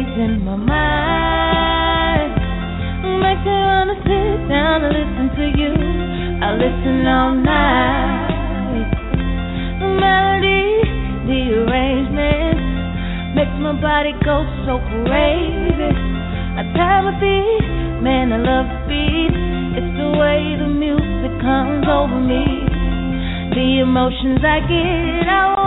it 0.00 0.18
in 0.18 0.44
my 0.44 0.56
mind. 0.56 2.32
Makes 3.20 3.44
me 3.44 3.52
wanna 3.52 3.96
sit 4.00 4.48
down 4.48 4.84
and 4.84 4.92
listen 4.96 5.26
to 5.36 5.46
you. 5.60 5.72
I 6.40 6.48
listen 6.56 7.06
all 7.06 7.34
night. 7.36 8.88
The 9.80 9.88
melody, 10.00 10.64
the 11.28 11.40
arrangement 11.60 12.60
makes 13.36 13.56
my 13.60 13.76
body 13.76 14.16
go 14.24 14.40
so 14.64 14.80
crazy. 15.04 15.92
I 16.56 16.64
time 16.76 17.06
a 17.12 17.14
beat, 17.20 18.00
man, 18.00 18.32
I 18.32 18.40
love 18.40 18.68
beat. 18.88 19.36
It's 19.76 19.92
the 20.00 20.10
way 20.16 20.56
the 20.56 20.68
music 20.68 21.32
comes 21.44 21.84
over 21.84 22.20
me. 22.20 22.64
The 23.52 23.84
emotions 23.84 24.40
I 24.40 24.60
get, 24.64 25.28
I 25.28 25.59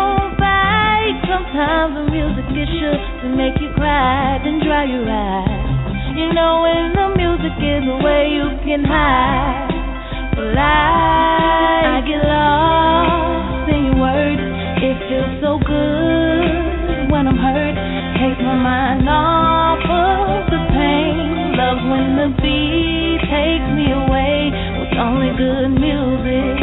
fight. 1.22 1.30
Sometimes 1.30 1.95
the 1.95 2.11
music 2.11 2.45
is 2.52 2.69
sure 2.80 2.97
to 3.22 3.28
make 3.36 3.59
you 3.61 3.69
cry, 3.75 4.39
then 4.44 4.59
dry 4.64 4.86
your 4.86 5.06
eyes. 5.09 6.17
You 6.17 6.33
know 6.33 6.61
when 6.61 6.94
the 6.94 7.08
music 7.17 7.58
is 7.58 7.83
the 7.86 7.97
way 8.03 8.30
you 8.30 8.50
can 8.66 8.83
hide. 8.86 9.70
But 10.36 10.58
I, 10.58 11.97
I 11.97 12.08
get 12.08 12.22
lost 12.25 13.70
in 13.70 13.86
your 13.86 13.97
words. 13.97 14.42
It 14.81 14.97
feels 15.09 15.42
so 15.42 15.59
good 15.59 17.11
when 17.11 17.27
I'm 17.27 17.38
hurt. 17.38 17.77
Take 18.17 18.39
my 18.42 18.55
mind 18.55 19.08
off 19.09 19.81
of 19.86 20.52
the 20.52 20.61
pain. 20.73 21.58
Love 21.58 21.81
when 21.89 22.17
the 22.17 22.30
beat 22.42 23.22
takes 23.30 23.70
me 23.73 23.94
away 23.94 24.50
with 24.80 24.94
only 24.98 25.31
good 25.38 25.70
music. 25.80 26.62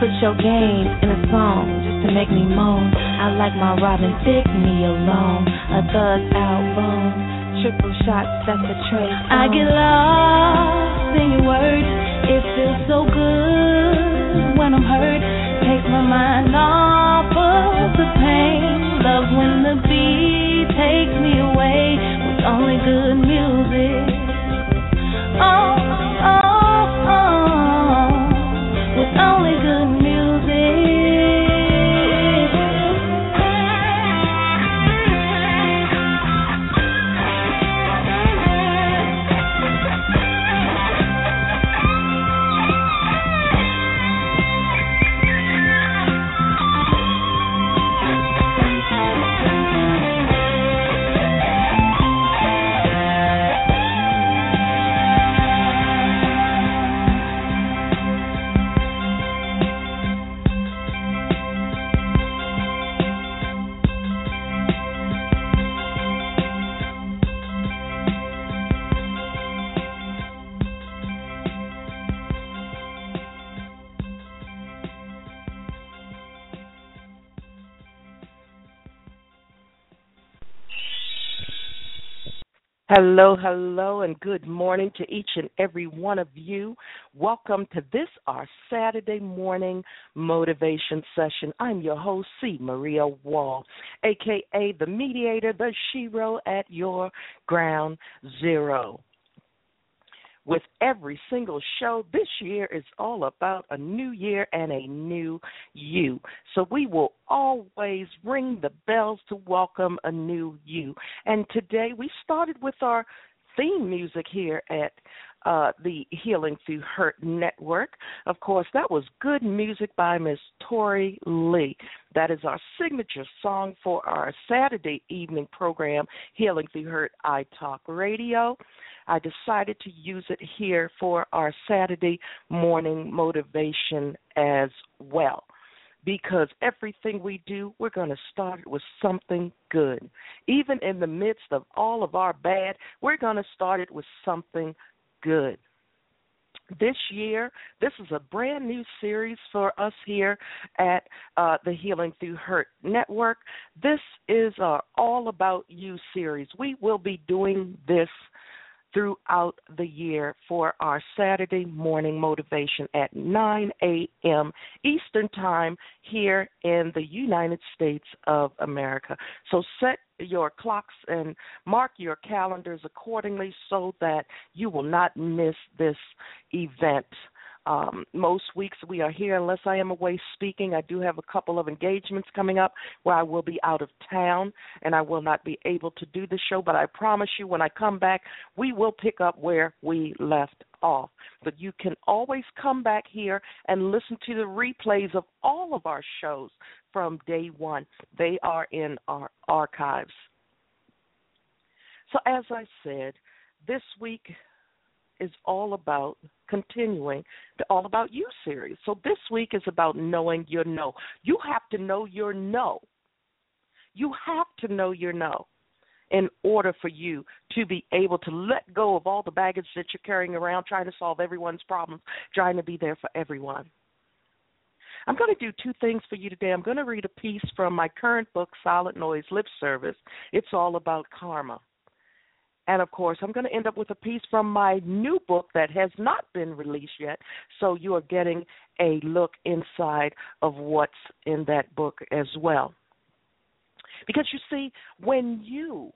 Put 0.00 0.08
your 0.24 0.32
game 0.32 0.88
in 1.04 1.12
a 1.12 1.20
song 1.28 1.68
just 1.84 2.08
to 2.08 2.14
make 2.16 2.32
me 2.32 2.40
moan. 2.40 2.88
I 2.96 3.36
like 3.36 3.52
my 3.52 3.76
Robin 3.76 4.16
Thicke 4.24 4.48
me 4.48 4.88
alone. 4.88 5.44
A 5.44 5.84
thug 5.92 6.24
album, 6.32 7.60
triple 7.60 7.92
shots, 8.08 8.32
that's 8.48 8.64
a 8.64 8.76
trace. 8.88 9.20
I 9.28 9.44
get 9.52 9.68
lost 9.68 11.20
in 11.20 11.36
your 11.36 11.44
words. 11.44 11.90
It 12.32 12.40
feels 12.56 12.80
so 12.88 13.04
good 13.12 14.56
when 14.56 14.72
I'm 14.72 14.88
hurt. 14.88 15.20
Take 15.68 15.84
my 15.92 16.00
mind 16.00 16.56
off 16.56 17.28
of 17.36 17.92
the 18.00 18.08
pain. 18.16 19.04
Love 19.04 19.28
when 19.36 19.68
the 19.68 19.76
beat 19.84 20.68
takes 20.80 21.16
me 21.20 21.44
away 21.44 22.00
with 22.00 22.40
only 22.48 22.80
good 22.80 23.20
music. 23.20 24.16
Oh, 25.44 25.79
Hello, 83.02 83.34
hello, 83.34 84.02
and 84.02 84.20
good 84.20 84.46
morning 84.46 84.92
to 84.98 85.10
each 85.10 85.30
and 85.36 85.48
every 85.58 85.86
one 85.86 86.18
of 86.18 86.28
you. 86.34 86.76
Welcome 87.14 87.66
to 87.72 87.82
this, 87.94 88.08
our 88.26 88.46
Saturday 88.68 89.18
morning 89.18 89.82
motivation 90.14 91.02
session. 91.16 91.50
I'm 91.58 91.80
your 91.80 91.96
host, 91.96 92.28
C. 92.42 92.58
Maria 92.60 93.06
Wall, 93.06 93.64
aka 94.04 94.74
the 94.78 94.86
mediator, 94.86 95.54
the 95.54 95.72
shero 95.94 96.40
at 96.46 96.66
your 96.68 97.10
ground 97.46 97.96
zero 98.42 99.00
with 100.50 100.62
every 100.80 101.18
single 101.30 101.60
show. 101.78 102.04
This 102.12 102.26
year 102.40 102.66
is 102.66 102.82
all 102.98 103.24
about 103.24 103.64
a 103.70 103.78
new 103.78 104.10
year 104.10 104.48
and 104.52 104.72
a 104.72 104.86
new 104.88 105.40
you. 105.74 106.20
So 106.54 106.66
we 106.72 106.88
will 106.88 107.12
always 107.28 108.08
ring 108.24 108.58
the 108.60 108.72
bells 108.88 109.20
to 109.28 109.36
welcome 109.46 109.98
a 110.02 110.10
new 110.10 110.58
you. 110.66 110.96
And 111.24 111.46
today 111.52 111.92
we 111.96 112.10
started 112.24 112.60
with 112.60 112.74
our 112.82 113.06
theme 113.56 113.88
music 113.88 114.26
here 114.30 114.62
at 114.70 114.92
uh, 115.46 115.72
the 115.82 116.06
Healing 116.10 116.56
Through 116.66 116.80
Hurt 116.80 117.22
Network. 117.22 117.94
Of 118.26 118.40
course, 118.40 118.66
that 118.74 118.90
was 118.90 119.04
good 119.20 119.42
music 119.42 119.94
by 119.96 120.18
Miss 120.18 120.38
Tori 120.68 121.18
Lee. 121.26 121.76
That 122.14 122.30
is 122.30 122.40
our 122.44 122.58
signature 122.80 123.24
song 123.40 123.74
for 123.82 124.06
our 124.06 124.34
Saturday 124.48 125.02
evening 125.08 125.48
program, 125.52 126.06
Healing 126.34 126.66
Through 126.72 126.90
Hurt 126.90 127.12
I 127.24 127.46
Talk 127.58 127.80
Radio. 127.86 128.56
I 129.10 129.18
decided 129.18 129.78
to 129.80 129.90
use 129.90 130.24
it 130.28 130.38
here 130.56 130.88
for 131.00 131.26
our 131.32 131.52
Saturday 131.66 132.20
morning 132.48 133.12
motivation 133.12 134.16
as 134.36 134.70
well. 135.00 135.42
Because 136.04 136.48
everything 136.62 137.20
we 137.20 137.42
do, 137.44 137.74
we're 137.78 137.90
going 137.90 138.08
to 138.08 138.16
start 138.32 138.64
with 138.66 138.82
something 139.02 139.52
good. 139.70 140.08
Even 140.46 140.78
in 140.82 141.00
the 141.00 141.08
midst 141.08 141.50
of 141.50 141.64
all 141.74 142.04
of 142.04 142.14
our 142.14 142.32
bad, 142.32 142.76
we're 143.00 143.18
going 143.18 143.36
to 143.36 143.44
start 143.54 143.80
it 143.80 143.90
with 143.90 144.06
something 144.24 144.74
good 145.22 145.58
this 146.78 146.96
year. 147.10 147.50
This 147.80 147.92
is 147.98 148.06
a 148.12 148.20
brand 148.20 148.66
new 148.66 148.84
series 149.00 149.38
for 149.50 149.78
us 149.80 149.92
here 150.06 150.38
at 150.78 151.02
uh, 151.36 151.56
the 151.64 151.72
Healing 151.72 152.12
Through 152.20 152.36
Hurt 152.36 152.68
Network. 152.82 153.38
This 153.82 154.00
is 154.28 154.52
our 154.58 154.82
All 154.96 155.28
About 155.28 155.64
You 155.68 155.96
series. 156.14 156.48
We 156.58 156.76
will 156.80 156.98
be 156.98 157.20
doing 157.26 157.76
this 157.88 158.08
throughout 158.92 159.54
the 159.76 159.86
year 159.86 160.34
for 160.48 160.74
our 160.80 161.02
Saturday 161.16 161.64
morning 161.64 162.18
motivation 162.18 162.88
at 162.94 163.14
9 163.14 163.70
a.m. 163.82 164.52
Eastern 164.84 165.28
Time 165.30 165.76
here 166.02 166.48
in 166.64 166.92
the 166.94 167.04
United 167.04 167.60
States 167.74 168.06
of 168.26 168.52
America. 168.58 169.16
So 169.50 169.62
set 169.78 169.98
your 170.18 170.50
clocks 170.50 170.94
and 171.08 171.34
mark 171.66 171.92
your 171.96 172.16
calendars 172.16 172.80
accordingly 172.84 173.54
so 173.68 173.94
that 174.00 174.26
you 174.54 174.70
will 174.70 174.82
not 174.82 175.16
miss 175.16 175.54
this 175.78 175.96
event. 176.52 177.06
Um, 177.66 178.04
most 178.14 178.44
weeks 178.56 178.78
we 178.88 179.00
are 179.00 179.10
here 179.10 179.36
unless 179.36 179.58
I 179.66 179.76
am 179.76 179.90
away 179.90 180.18
speaking. 180.34 180.74
I 180.74 180.80
do 180.82 181.00
have 181.00 181.18
a 181.18 181.32
couple 181.32 181.58
of 181.58 181.68
engagements 181.68 182.28
coming 182.34 182.58
up 182.58 182.72
where 183.02 183.14
I 183.14 183.22
will 183.22 183.42
be 183.42 183.58
out 183.62 183.82
of 183.82 183.90
town 184.10 184.52
and 184.82 184.94
I 184.94 185.02
will 185.02 185.20
not 185.20 185.44
be 185.44 185.58
able 185.66 185.90
to 185.92 186.06
do 186.06 186.26
the 186.26 186.38
show, 186.48 186.62
but 186.62 186.74
I 186.74 186.86
promise 186.86 187.28
you 187.38 187.46
when 187.46 187.60
I 187.60 187.68
come 187.68 187.98
back, 187.98 188.22
we 188.56 188.72
will 188.72 188.92
pick 188.92 189.20
up 189.20 189.38
where 189.38 189.74
we 189.82 190.14
left 190.18 190.64
off. 190.82 191.10
But 191.44 191.60
you 191.60 191.72
can 191.78 191.94
always 192.06 192.44
come 192.60 192.82
back 192.82 193.04
here 193.10 193.42
and 193.68 193.90
listen 193.90 194.16
to 194.26 194.34
the 194.34 194.40
replays 194.40 195.14
of 195.14 195.24
all 195.42 195.74
of 195.74 195.84
our 195.84 196.02
shows 196.20 196.50
from 196.92 197.18
day 197.26 197.50
one. 197.58 197.86
They 198.16 198.38
are 198.42 198.66
in 198.72 198.96
our 199.06 199.30
archives. 199.48 200.12
So, 202.12 202.18
as 202.26 202.44
I 202.50 202.64
said, 202.82 203.12
this 203.68 203.82
week 204.00 204.22
is 205.20 205.30
all 205.44 205.74
about 205.74 206.16
continuing 206.48 207.22
the 207.58 207.64
All 207.70 207.86
About 207.86 208.12
You 208.12 208.26
series. 208.44 208.76
So 208.84 208.98
this 209.04 209.18
week 209.30 209.50
is 209.52 209.62
about 209.66 209.96
knowing 209.96 210.44
your 210.48 210.64
no. 210.64 210.94
You 211.22 211.38
have 211.46 211.62
to 211.72 211.78
know 211.78 212.06
your 212.06 212.34
no. 212.34 212.80
You 213.94 214.12
have 214.26 214.46
to 214.60 214.72
know 214.72 214.92
your 214.92 215.12
no 215.12 215.46
in 216.10 216.28
order 216.42 216.74
for 216.80 216.88
you 216.88 217.24
to 217.52 217.64
be 217.66 217.84
able 217.92 218.18
to 218.18 218.30
let 218.30 218.72
go 218.74 218.96
of 218.96 219.06
all 219.06 219.22
the 219.22 219.30
baggage 219.30 219.66
that 219.76 219.86
you're 219.92 220.00
carrying 220.04 220.34
around, 220.34 220.64
trying 220.66 220.86
to 220.86 220.92
solve 220.98 221.20
everyone's 221.20 221.62
problems, 221.68 222.02
trying 222.34 222.56
to 222.56 222.62
be 222.62 222.76
there 222.76 222.96
for 222.96 223.10
everyone. 223.14 223.70
I'm 225.06 225.16
going 225.16 225.34
to 225.34 225.46
do 225.46 225.52
two 225.62 225.72
things 225.80 226.02
for 226.08 226.16
you 226.16 226.28
today. 226.28 226.50
I'm 226.52 226.62
going 226.62 226.76
to 226.76 226.84
read 226.84 227.04
a 227.04 227.20
piece 227.20 227.42
from 227.56 227.74
my 227.74 227.88
current 227.88 228.28
book, 228.34 228.50
Silent 228.62 228.96
Noise 228.96 229.24
Lip 229.30 229.46
Service. 229.58 229.96
It's 230.32 230.48
all 230.52 230.76
about 230.76 231.06
karma. 231.18 231.60
And 232.70 232.80
of 232.80 232.92
course, 232.92 233.18
I'm 233.20 233.32
going 233.32 233.46
to 233.46 233.52
end 233.52 233.66
up 233.66 233.76
with 233.76 233.90
a 233.90 233.96
piece 233.96 234.22
from 234.30 234.48
my 234.48 234.80
new 234.84 235.18
book 235.26 235.48
that 235.54 235.72
has 235.72 235.90
not 235.98 236.24
been 236.32 236.56
released 236.56 236.92
yet. 237.00 237.18
So 237.58 237.74
you 237.74 237.96
are 237.96 238.00
getting 238.02 238.44
a 238.78 239.00
look 239.02 239.32
inside 239.44 240.14
of 240.40 240.54
what's 240.54 240.92
in 241.26 241.44
that 241.48 241.74
book 241.74 241.98
as 242.12 242.28
well. 242.38 242.72
Because 244.06 244.28
you 244.32 244.38
see, 244.48 244.72
when 245.02 245.40
you 245.42 245.90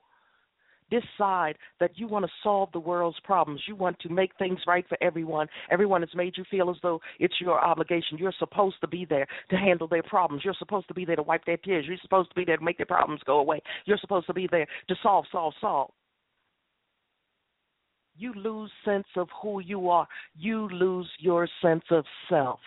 decide 0.91 1.55
that 1.79 1.91
you 1.95 2.07
want 2.07 2.25
to 2.25 2.31
solve 2.43 2.69
the 2.71 2.79
world's 2.79 3.17
problems. 3.23 3.59
You 3.67 3.75
want 3.75 3.97
to 4.01 4.09
make 4.09 4.29
things 4.37 4.59
right 4.67 4.85
for 4.87 4.99
everyone. 5.01 5.47
Everyone 5.71 6.01
has 6.03 6.11
made 6.13 6.37
you 6.37 6.43
feel 6.51 6.69
as 6.69 6.75
though 6.83 7.01
it's 7.19 7.41
your 7.41 7.59
obligation. 7.59 8.19
You're 8.19 8.31
supposed 8.37 8.75
to 8.81 8.87
be 8.87 9.03
there 9.03 9.25
to 9.49 9.55
handle 9.55 9.87
their 9.87 10.03
problems. 10.03 10.43
You're 10.45 10.53
supposed 10.59 10.87
to 10.89 10.93
be 10.93 11.03
there 11.03 11.15
to 11.15 11.23
wipe 11.23 11.43
their 11.45 11.57
tears. 11.57 11.85
You're 11.87 11.97
supposed 12.03 12.29
to 12.29 12.35
be 12.35 12.45
there 12.45 12.57
to 12.57 12.63
make 12.63 12.77
their 12.77 12.85
problems 12.85 13.21
go 13.25 13.39
away. 13.39 13.61
You're 13.85 13.97
supposed 13.97 14.27
to 14.27 14.33
be 14.33 14.47
there 14.51 14.67
to 14.89 14.95
solve, 15.01 15.25
solve, 15.31 15.55
solve. 15.59 15.89
You 18.17 18.33
lose 18.33 18.71
sense 18.83 19.07
of 19.15 19.27
who 19.41 19.59
you 19.61 19.89
are. 19.89 20.07
You 20.37 20.69
lose 20.69 21.09
your 21.19 21.47
sense 21.61 21.83
of 21.91 22.05
self. 22.29 22.59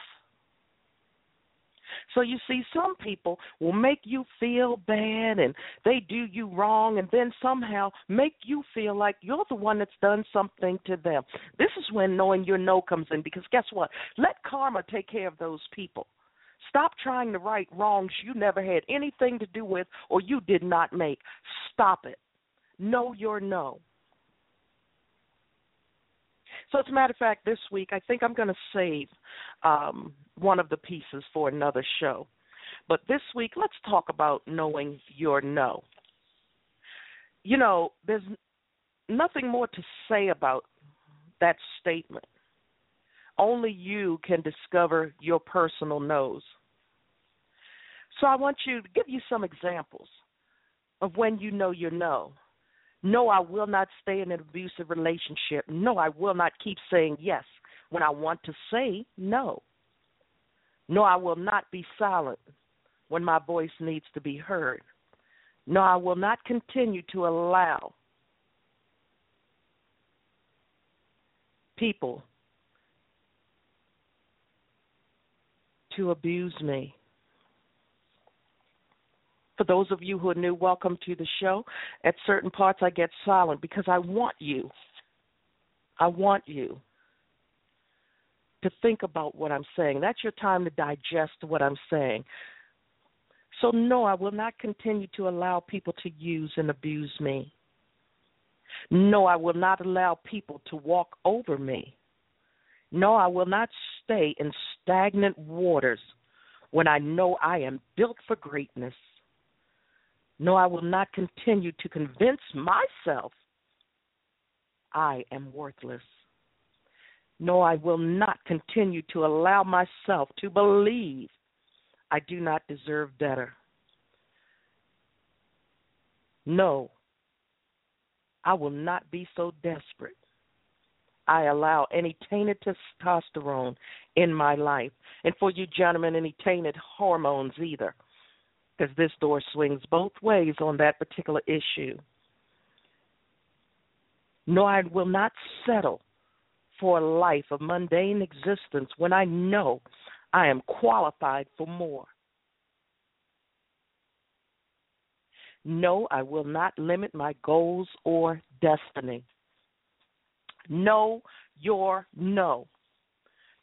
So 2.15 2.21
you 2.21 2.39
see, 2.47 2.63
some 2.75 2.97
people 2.97 3.39
will 3.61 3.73
make 3.73 4.01
you 4.05 4.25
feel 4.39 4.77
bad 4.87 5.39
and 5.39 5.55
they 5.85 6.01
do 6.09 6.27
you 6.31 6.49
wrong 6.49 6.99
and 6.99 7.09
then 7.13 7.33
somehow 7.41 7.91
make 8.09 8.35
you 8.45 8.63
feel 8.75 8.97
like 8.97 9.17
you're 9.21 9.45
the 9.49 9.55
one 9.55 9.79
that's 9.79 9.91
done 10.03 10.25
something 10.33 10.79
to 10.87 10.97
them. 10.97 11.23
This 11.59 11.71
is 11.79 11.85
when 11.93 12.17
knowing 12.17 12.45
your 12.45 12.59
no 12.59 12.81
comes 12.81 13.07
in 13.11 13.23
because 13.23 13.45
guess 13.51 13.65
what? 13.73 13.91
Let 14.17 14.43
karma 14.45 14.83
take 14.91 15.09
care 15.09 15.29
of 15.29 15.39
those 15.39 15.61
people. 15.73 16.07
Stop 16.69 16.93
trying 17.03 17.33
to 17.33 17.39
right 17.39 17.69
wrongs 17.73 18.13
you 18.25 18.35
never 18.35 18.63
had 18.63 18.83
anything 18.89 19.39
to 19.39 19.47
do 19.47 19.65
with 19.65 19.87
or 20.09 20.21
you 20.21 20.41
did 20.43 20.63
not 20.63 20.93
make. 20.93 21.21
Stop 21.73 22.05
it. 22.05 22.19
Know 22.79 23.13
your 23.15 23.41
no. 23.41 23.81
So, 26.71 26.79
as 26.79 26.85
a 26.89 26.93
matter 26.93 27.13
of 27.13 27.17
fact, 27.17 27.45
this 27.45 27.59
week 27.73 27.91
I 27.93 28.01
think 28.01 28.23
I'm 28.23 28.35
going 28.35 28.49
to 28.49 28.55
save 28.75 29.09
um, 29.63 30.13
one 30.39 30.59
of 30.61 30.69
the 30.69 30.77
pieces 30.77 31.25
for 31.33 31.49
another 31.49 31.85
show. 32.01 32.27
But 32.89 33.01
this 33.09 33.23
week, 33.35 33.53
let's 33.57 33.73
talk 33.89 34.07
about 34.09 34.43
knowing 34.47 35.01
your 35.17 35.41
no. 35.41 35.83
You 37.45 37.57
know, 37.57 37.93
there's 38.07 38.23
nothing 39.09 39.49
more 39.49 39.67
to 39.69 39.83
say 40.09 40.29
about 40.29 40.65
that 41.41 41.57
statement. 41.81 42.25
Only 43.39 43.71
you 43.71 44.19
can 44.25 44.43
discover 44.43 45.15
your 45.21 45.39
personal 45.39 46.01
no's. 46.01 46.43
So 48.21 48.27
I 48.27 48.37
want 48.37 48.57
you 48.67 48.83
to 48.83 48.89
give 48.95 49.05
you 49.07 49.21
some 49.29 49.45
examples 49.45 50.09
of 51.01 51.17
when 51.17 51.39
you 51.39 51.51
know 51.53 51.71
your 51.71 51.93
no. 51.93 52.33
No, 53.03 53.29
I 53.29 53.41
will 53.41 53.67
not 53.67 53.89
stay 54.03 54.21
in 54.21 54.33
an 54.33 54.41
abusive 54.41 54.91
relationship. 54.91 55.65
No, 55.69 55.99
I 55.99 56.09
will 56.09 56.35
not 56.35 56.53
keep 56.63 56.79
saying 56.91 57.17
yes 57.21 57.45
when 57.91 58.03
I 58.03 58.11
want 58.11 58.43
to 58.45 58.53
say 58.73 59.07
no. 59.17 59.63
No, 60.89 61.03
I 61.03 61.17
will 61.17 61.37
not 61.37 61.71
be 61.71 61.85
silent 61.99 62.39
when 63.09 63.25
my 63.25 63.39
voice 63.39 63.71
needs 63.81 64.05
to 64.15 64.21
be 64.21 64.37
heard. 64.37 64.83
No, 65.67 65.81
I 65.81 65.97
will 65.97 66.17
not 66.17 66.43
continue 66.45 67.03
to 67.13 67.27
allow 67.27 67.95
people 71.77 72.23
to 75.97 76.11
abuse 76.11 76.55
me. 76.63 76.95
For 79.59 79.65
those 79.65 79.91
of 79.91 80.03
you 80.03 80.19
who 80.19 80.31
are 80.31 80.35
new, 80.35 80.55
welcome 80.55 80.97
to 81.05 81.17
the 81.17 81.27
show. 81.41 81.65
At 82.05 82.15
certain 82.27 82.51
parts, 82.51 82.79
I 82.81 82.91
get 82.91 83.11
silent 83.25 83.61
because 83.61 83.85
I 83.89 83.99
want 83.99 84.37
you. 84.39 84.71
I 85.99 86.07
want 86.07 86.45
you 86.47 86.81
to 88.63 88.71
think 88.81 89.03
about 89.03 89.35
what 89.35 89.51
I'm 89.51 89.65
saying. 89.77 90.01
That's 90.01 90.23
your 90.23 90.33
time 90.33 90.65
to 90.65 90.71
digest 90.71 91.33
what 91.43 91.61
I'm 91.61 91.77
saying. 91.91 92.25
So, 93.61 93.71
no, 93.71 94.05
I 94.05 94.15
will 94.15 94.31
not 94.31 94.57
continue 94.61 95.09
to 95.17 95.29
allow 95.29 95.59
people 95.59 95.93
to 96.05 96.11
use 96.17 96.53
and 96.57 96.71
abuse 96.71 97.13
me. 97.21 97.53
No, 98.93 99.27
I 99.27 99.35
will 99.35 99.55
not 99.55 99.85
allow 99.85 100.21
people 100.25 100.61
to 100.71 100.77
walk 100.77 101.17
over 101.25 101.59
me. 101.59 101.97
No, 102.93 103.17
I 103.17 103.27
will 103.27 103.47
not 103.47 103.69
stay 104.05 104.37
in 104.39 104.53
stagnant 104.83 105.37
waters 105.37 105.99
when 106.71 106.87
I 106.87 106.99
know 106.99 107.37
I 107.43 107.59
am 107.59 107.81
built 107.97 108.17
for 108.29 108.37
greatness. 108.37 108.95
No, 110.39 110.55
I 110.55 110.67
will 110.67 110.83
not 110.83 111.13
continue 111.13 111.73
to 111.81 111.89
convince 111.89 112.41
myself 112.55 113.33
I 114.93 115.25
am 115.33 115.53
worthless. 115.53 116.03
No, 117.41 117.61
I 117.61 117.77
will 117.77 117.99
not 117.99 118.39
continue 118.47 119.03
to 119.13 119.25
allow 119.25 119.63
myself 119.63 120.29
to 120.39 120.51
believe 120.51 121.29
I 122.11 122.21
do 122.21 122.41
not 122.41 122.63
deserve 122.69 123.17
better. 123.19 123.53
No, 126.47 126.91
I 128.45 128.55
will 128.55 128.71
not 128.71 129.09
be 129.11 129.29
so 129.37 129.53
desperate. 129.63 130.17
I 131.27 131.45
allow 131.45 131.87
any 131.93 132.17
tainted 132.31 132.57
testosterone 132.63 133.77
in 134.17 134.33
my 134.33 134.55
life. 134.55 134.93
And 135.25 135.35
for 135.39 135.51
you 135.51 135.67
gentlemen, 135.67 136.17
any 136.17 136.35
tainted 136.43 136.75
hormones 136.77 137.53
either 137.63 137.95
because 138.79 138.95
this 138.97 139.11
door 139.21 139.43
swings 139.53 139.83
both 139.91 140.13
ways 140.23 140.55
on 140.61 140.77
that 140.77 140.99
particular 140.99 141.41
issue. 141.47 141.97
No, 144.47 144.65
I 144.65 144.83
will 144.83 145.07
not 145.07 145.33
settle 145.67 146.01
for 146.81 146.99
a 146.99 147.19
life 147.19 147.45
of 147.51 147.61
mundane 147.61 148.23
existence 148.23 148.89
when 148.97 149.13
I 149.13 149.25
know 149.25 149.81
I 150.33 150.47
am 150.47 150.63
qualified 150.67 151.47
for 151.57 151.67
more. 151.67 152.07
No, 155.65 156.07
I 156.11 156.23
will 156.23 156.45
not 156.45 156.79
limit 156.79 157.15
my 157.15 157.35
goals 157.43 157.89
or 158.05 158.41
destiny. 158.63 159.25
Know 160.69 161.21
your 161.61 162.07
no. 162.17 162.69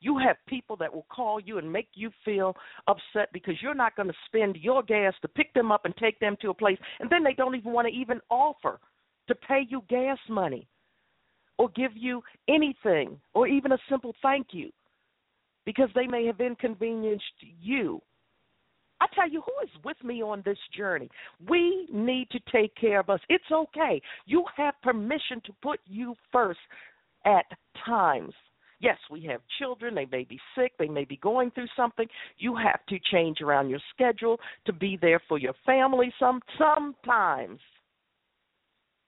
You 0.05 0.19
have 0.19 0.35
people 0.45 0.75
that 0.75 0.93
will 0.93 1.07
call 1.09 1.39
you 1.39 1.57
and 1.57 1.73
make 1.73 1.87
you 1.95 2.11
feel 2.23 2.55
upset 2.87 3.29
because 3.33 3.55
you're 3.59 3.73
not 3.73 3.95
going 3.95 4.07
to 4.07 4.13
spend 4.27 4.55
your 4.57 4.83
gas 4.83 5.15
to 5.23 5.27
pick 5.27 5.51
them 5.55 5.71
up 5.71 5.83
and 5.85 5.97
take 5.97 6.19
them 6.19 6.37
to 6.41 6.51
a 6.51 6.53
place, 6.53 6.77
and 6.99 7.09
then 7.09 7.23
they 7.23 7.33
don't 7.33 7.55
even 7.55 7.71
want 7.71 7.87
to 7.87 7.91
even 7.91 8.21
offer 8.29 8.79
to 9.27 9.33
pay 9.33 9.65
you 9.67 9.81
gas 9.89 10.19
money 10.29 10.67
or 11.57 11.69
give 11.69 11.93
you 11.95 12.21
anything 12.47 13.19
or 13.33 13.47
even 13.47 13.71
a 13.71 13.79
simple 13.89 14.13
thank 14.21 14.49
you 14.51 14.69
because 15.65 15.89
they 15.95 16.05
may 16.05 16.23
have 16.27 16.39
inconvenienced 16.39 17.23
you. 17.59 17.99
I 19.01 19.07
tell 19.15 19.27
you, 19.27 19.41
who 19.41 19.53
is 19.63 19.83
with 19.83 19.97
me 20.03 20.21
on 20.21 20.43
this 20.45 20.59
journey? 20.77 21.09
We 21.49 21.87
need 21.91 22.29
to 22.29 22.39
take 22.51 22.75
care 22.75 22.99
of 22.99 23.09
us. 23.09 23.21
It's 23.27 23.51
okay. 23.51 23.99
You 24.27 24.45
have 24.55 24.75
permission 24.83 25.41
to 25.45 25.53
put 25.63 25.79
you 25.87 26.13
first 26.31 26.59
at 27.25 27.45
times. 27.83 28.35
Yes, 28.79 28.97
we 29.09 29.23
have 29.25 29.41
children. 29.59 29.95
They 29.95 30.07
may 30.11 30.25
be 30.25 30.39
sick. 30.55 30.73
They 30.77 30.87
may 30.87 31.05
be 31.05 31.17
going 31.17 31.51
through 31.51 31.67
something. 31.75 32.07
You 32.37 32.55
have 32.55 32.85
to 32.87 32.97
change 33.11 33.41
around 33.41 33.69
your 33.69 33.79
schedule 33.93 34.39
to 34.65 34.73
be 34.73 34.97
there 35.01 35.21
for 35.27 35.37
your 35.37 35.53
family 35.65 36.13
some 36.19 36.41
sometimes. 36.57 37.59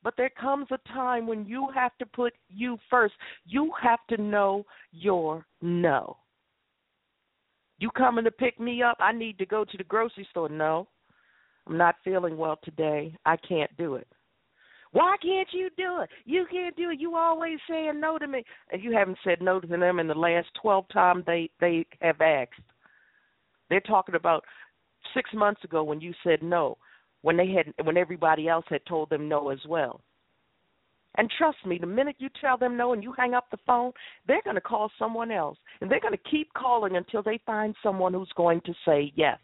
But 0.04 0.14
there 0.16 0.32
comes 0.40 0.68
a 0.72 0.78
time 0.94 1.28
when 1.28 1.46
you 1.46 1.68
have 1.76 1.92
to 1.98 2.06
put 2.06 2.34
you 2.50 2.78
first. 2.90 3.16
You 3.46 3.72
have 3.82 4.00
to 4.10 4.22
know 4.22 4.66
your 4.92 5.46
no. 5.62 6.18
You 7.80 7.90
coming 7.92 8.24
to 8.24 8.32
pick 8.32 8.60
me 8.60 8.82
up? 8.82 8.98
I 9.00 9.12
need 9.12 9.38
to 9.40 9.46
go 9.46 9.66
to 9.66 9.78
the 9.78 9.84
grocery 9.84 10.28
store. 10.32 10.50
No. 10.50 10.88
I'm 11.68 11.78
not 11.78 11.96
feeling 12.04 12.38
well 12.38 12.58
today. 12.64 13.14
I 13.26 13.36
can't 13.36 13.76
do 13.78 13.96
it. 13.96 14.08
Why 14.98 15.16
can't 15.22 15.48
you 15.52 15.70
do 15.78 16.02
it? 16.02 16.10
You 16.26 16.48
can't 16.52 16.76
do 16.76 16.90
it. 16.90 17.00
You 17.00 17.16
always 17.16 17.60
saying 17.70 18.00
no 18.00 18.18
to 18.18 18.28
me, 18.28 18.44
and 18.72 18.82
you 18.82 18.94
haven't 18.94 19.20
said 19.24 19.44
no 19.44 19.60
to 19.60 19.68
them 19.68 20.00
in 20.00 20.08
the 20.08 20.16
last 20.16 20.48
twelve 20.60 20.86
times 20.92 21.24
they 21.28 21.52
they 21.60 21.86
have 22.02 22.20
asked. 22.20 22.60
They're 23.70 23.80
talking 23.80 24.16
about 24.16 24.44
six 25.14 25.30
months 25.36 25.64
ago 25.64 25.84
when 25.84 26.02
you 26.02 26.16
said 26.24 26.42
no, 26.42 26.80
when 27.22 27.38
they 27.38 27.48
had 27.52 27.72
when 27.86 27.96
everybody 27.96 28.48
else 28.48 28.66
had 28.70 28.84
told 28.88 29.12
them 29.12 29.30
no 29.30 29.50
as 29.50 29.60
well. 29.70 30.02
And 31.20 31.32
trust 31.38 31.64
me, 31.64 31.78
the 31.78 31.86
minute 31.86 32.16
you 32.18 32.30
tell 32.42 32.58
them 32.58 32.76
no 32.76 32.94
and 32.94 33.04
you 33.04 33.14
hang 33.16 33.36
up 33.36 33.52
the 33.52 33.58
phone, 33.68 33.92
they're 34.28 34.42
going 34.44 34.56
to 34.56 34.62
call 34.62 34.90
someone 34.98 35.30
else. 35.30 35.60
And 35.80 35.92
they're 35.92 36.00
going 36.00 36.18
to 36.18 36.30
keep 36.32 36.52
calling 36.54 36.96
until 36.96 37.22
they 37.22 37.40
find 37.46 37.76
someone 37.84 38.14
who's 38.14 38.34
going 38.36 38.62
to 38.62 38.74
say 38.84 39.14
yes. 39.16 39.38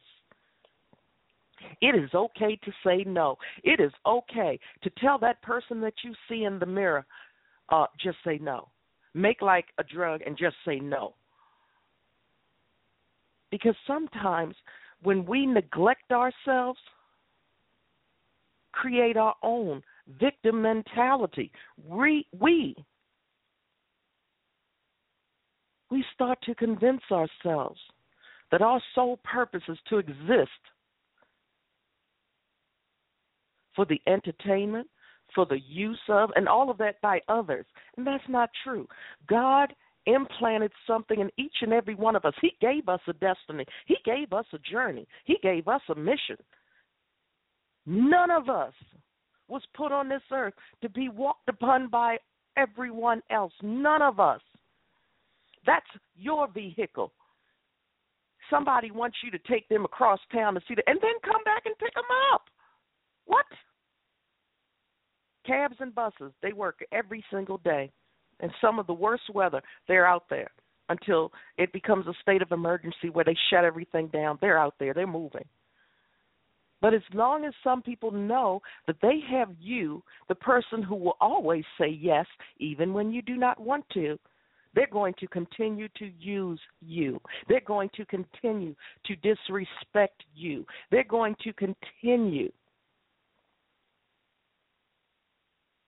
It 1.82 1.96
is 1.96 2.10
okay 2.14 2.58
to 2.64 2.72
say 2.86 3.04
no. 3.06 3.38
It 3.64 3.80
is 3.80 3.92
okay 4.06 4.60
to 4.84 4.90
tell 5.00 5.18
that 5.20 5.42
person 5.42 5.82
that 5.82 5.94
you 6.04 6.14
see 6.30 6.44
in 6.44 6.60
the 6.60 6.66
mirror, 6.66 7.06
uh, 7.70 7.86
just 8.02 8.18
say 8.26 8.40
no. 8.42 8.70
Make 9.14 9.42
like 9.42 9.66
a 9.78 9.84
drug 9.84 10.22
and 10.26 10.38
just 10.38 10.56
say 10.66 10.80
no. 10.80 11.16
Because 13.52 13.76
sometimes 13.86 14.56
when 15.04 15.26
we 15.26 15.46
neglect 15.46 16.12
ourselves, 16.12 16.80
create 18.72 19.18
our 19.18 19.36
own 19.44 19.84
victim 20.20 20.62
mentality, 20.62 21.52
we, 21.88 22.26
we 22.40 22.76
we 25.94 26.04
start 26.16 26.40
to 26.42 26.56
convince 26.56 27.04
ourselves 27.12 27.80
that 28.52 28.64
our 28.64 28.82
sole 28.96 29.20
purpose 29.24 29.62
is 29.70 29.78
to 29.88 30.00
exist 30.00 30.50
for 33.76 33.86
the 33.86 34.02
entertainment, 34.08 34.88
for 35.34 35.46
the 35.46 35.60
use 35.68 36.00
of, 36.10 36.30
and 36.36 36.48
all 36.48 36.70
of 36.70 36.78
that 36.78 37.02
by 37.02 37.20
others. 37.28 37.66
And 37.98 38.06
that's 38.06 38.24
not 38.30 38.50
true. 38.64 38.88
God 39.28 39.74
implanted 40.06 40.72
something 40.86 41.20
in 41.20 41.30
each 41.38 41.56
and 41.62 41.74
every 41.74 41.96
one 41.96 42.16
of 42.16 42.26
us. 42.26 42.34
He 42.42 42.52
gave 42.62 42.90
us 42.90 43.00
a 43.08 43.14
destiny, 43.14 43.66
He 43.86 43.98
gave 44.06 44.34
us 44.34 44.46
a 44.54 44.60
journey, 44.60 45.08
He 45.26 45.38
gave 45.42 45.68
us 45.68 45.82
a 45.90 45.96
mission. 45.96 46.38
None 47.86 48.32
of 48.32 48.50
us 48.50 48.74
was 49.48 49.62
put 49.76 49.92
on 49.92 50.08
this 50.08 50.22
earth 50.32 50.54
to 50.82 50.90
be 50.90 51.10
walked 51.10 51.50
upon 51.50 51.90
by 51.90 52.18
everyone 52.58 53.22
else. 53.30 53.54
None 53.62 54.02
of 54.02 54.20
us. 54.20 54.42
That's 55.66 55.86
your 56.16 56.48
vehicle. 56.48 57.12
Somebody 58.50 58.92
wants 58.92 59.18
you 59.24 59.32
to 59.32 59.40
take 59.50 59.68
them 59.70 59.86
across 59.86 60.20
town 60.32 60.54
to 60.54 60.62
see 60.68 60.76
them 60.76 60.84
and 60.88 61.00
then 61.02 61.14
come 61.24 61.44
back 61.44 61.64
and 61.66 61.78
pick 61.78 61.94
them 61.94 62.04
up. 62.34 62.44
What? 63.26 63.46
Cabs 65.46 65.76
and 65.80 65.94
buses, 65.94 66.32
they 66.42 66.54
work 66.54 66.84
every 66.92 67.24
single 67.32 67.58
day. 67.60 67.92
in 68.40 68.50
some 68.60 68.80
of 68.80 68.88
the 68.88 68.94
worst 68.94 69.30
weather, 69.34 69.62
they're 69.88 70.08
out 70.08 70.26
there 70.30 70.50
until 70.90 71.32
it 71.58 71.72
becomes 71.72 72.08
a 72.08 72.14
state 72.22 72.42
of 72.42 72.52
emergency 72.52 73.10
where 73.12 73.24
they 73.24 73.38
shut 73.50 73.64
everything 73.64 74.08
down. 74.08 74.38
They're 74.42 74.60
out 74.60 74.76
there, 74.80 74.94
they're 74.94 75.08
moving. 75.08 75.46
But 76.82 76.94
as 76.94 77.02
long 77.14 77.46
as 77.46 77.54
some 77.64 77.82
people 77.82 78.12
know 78.12 78.62
that 78.88 78.98
they 79.02 79.20
have 79.32 79.50
you, 79.62 80.04
the 80.28 80.36
person 80.36 80.84
who 80.84 80.96
will 80.96 81.16
always 81.22 81.64
say 81.80 81.88
yes, 81.88 82.26
even 82.58 82.94
when 82.94 83.14
you 83.14 83.22
do 83.22 83.38
not 83.38 83.60
want 83.60 83.86
to, 83.94 84.20
they're 84.76 84.88
going 84.88 85.14
to 85.20 85.28
continue 85.28 85.88
to 85.98 86.12
use 86.20 86.60
you. 86.82 87.22
They're 87.48 87.62
going 87.62 87.90
to 87.96 88.06
continue 88.06 88.76
to 89.06 89.16
disrespect 89.18 90.24
you. 90.36 90.66
They're 90.92 91.06
going 91.06 91.36
to 91.44 91.54
continue 91.54 92.52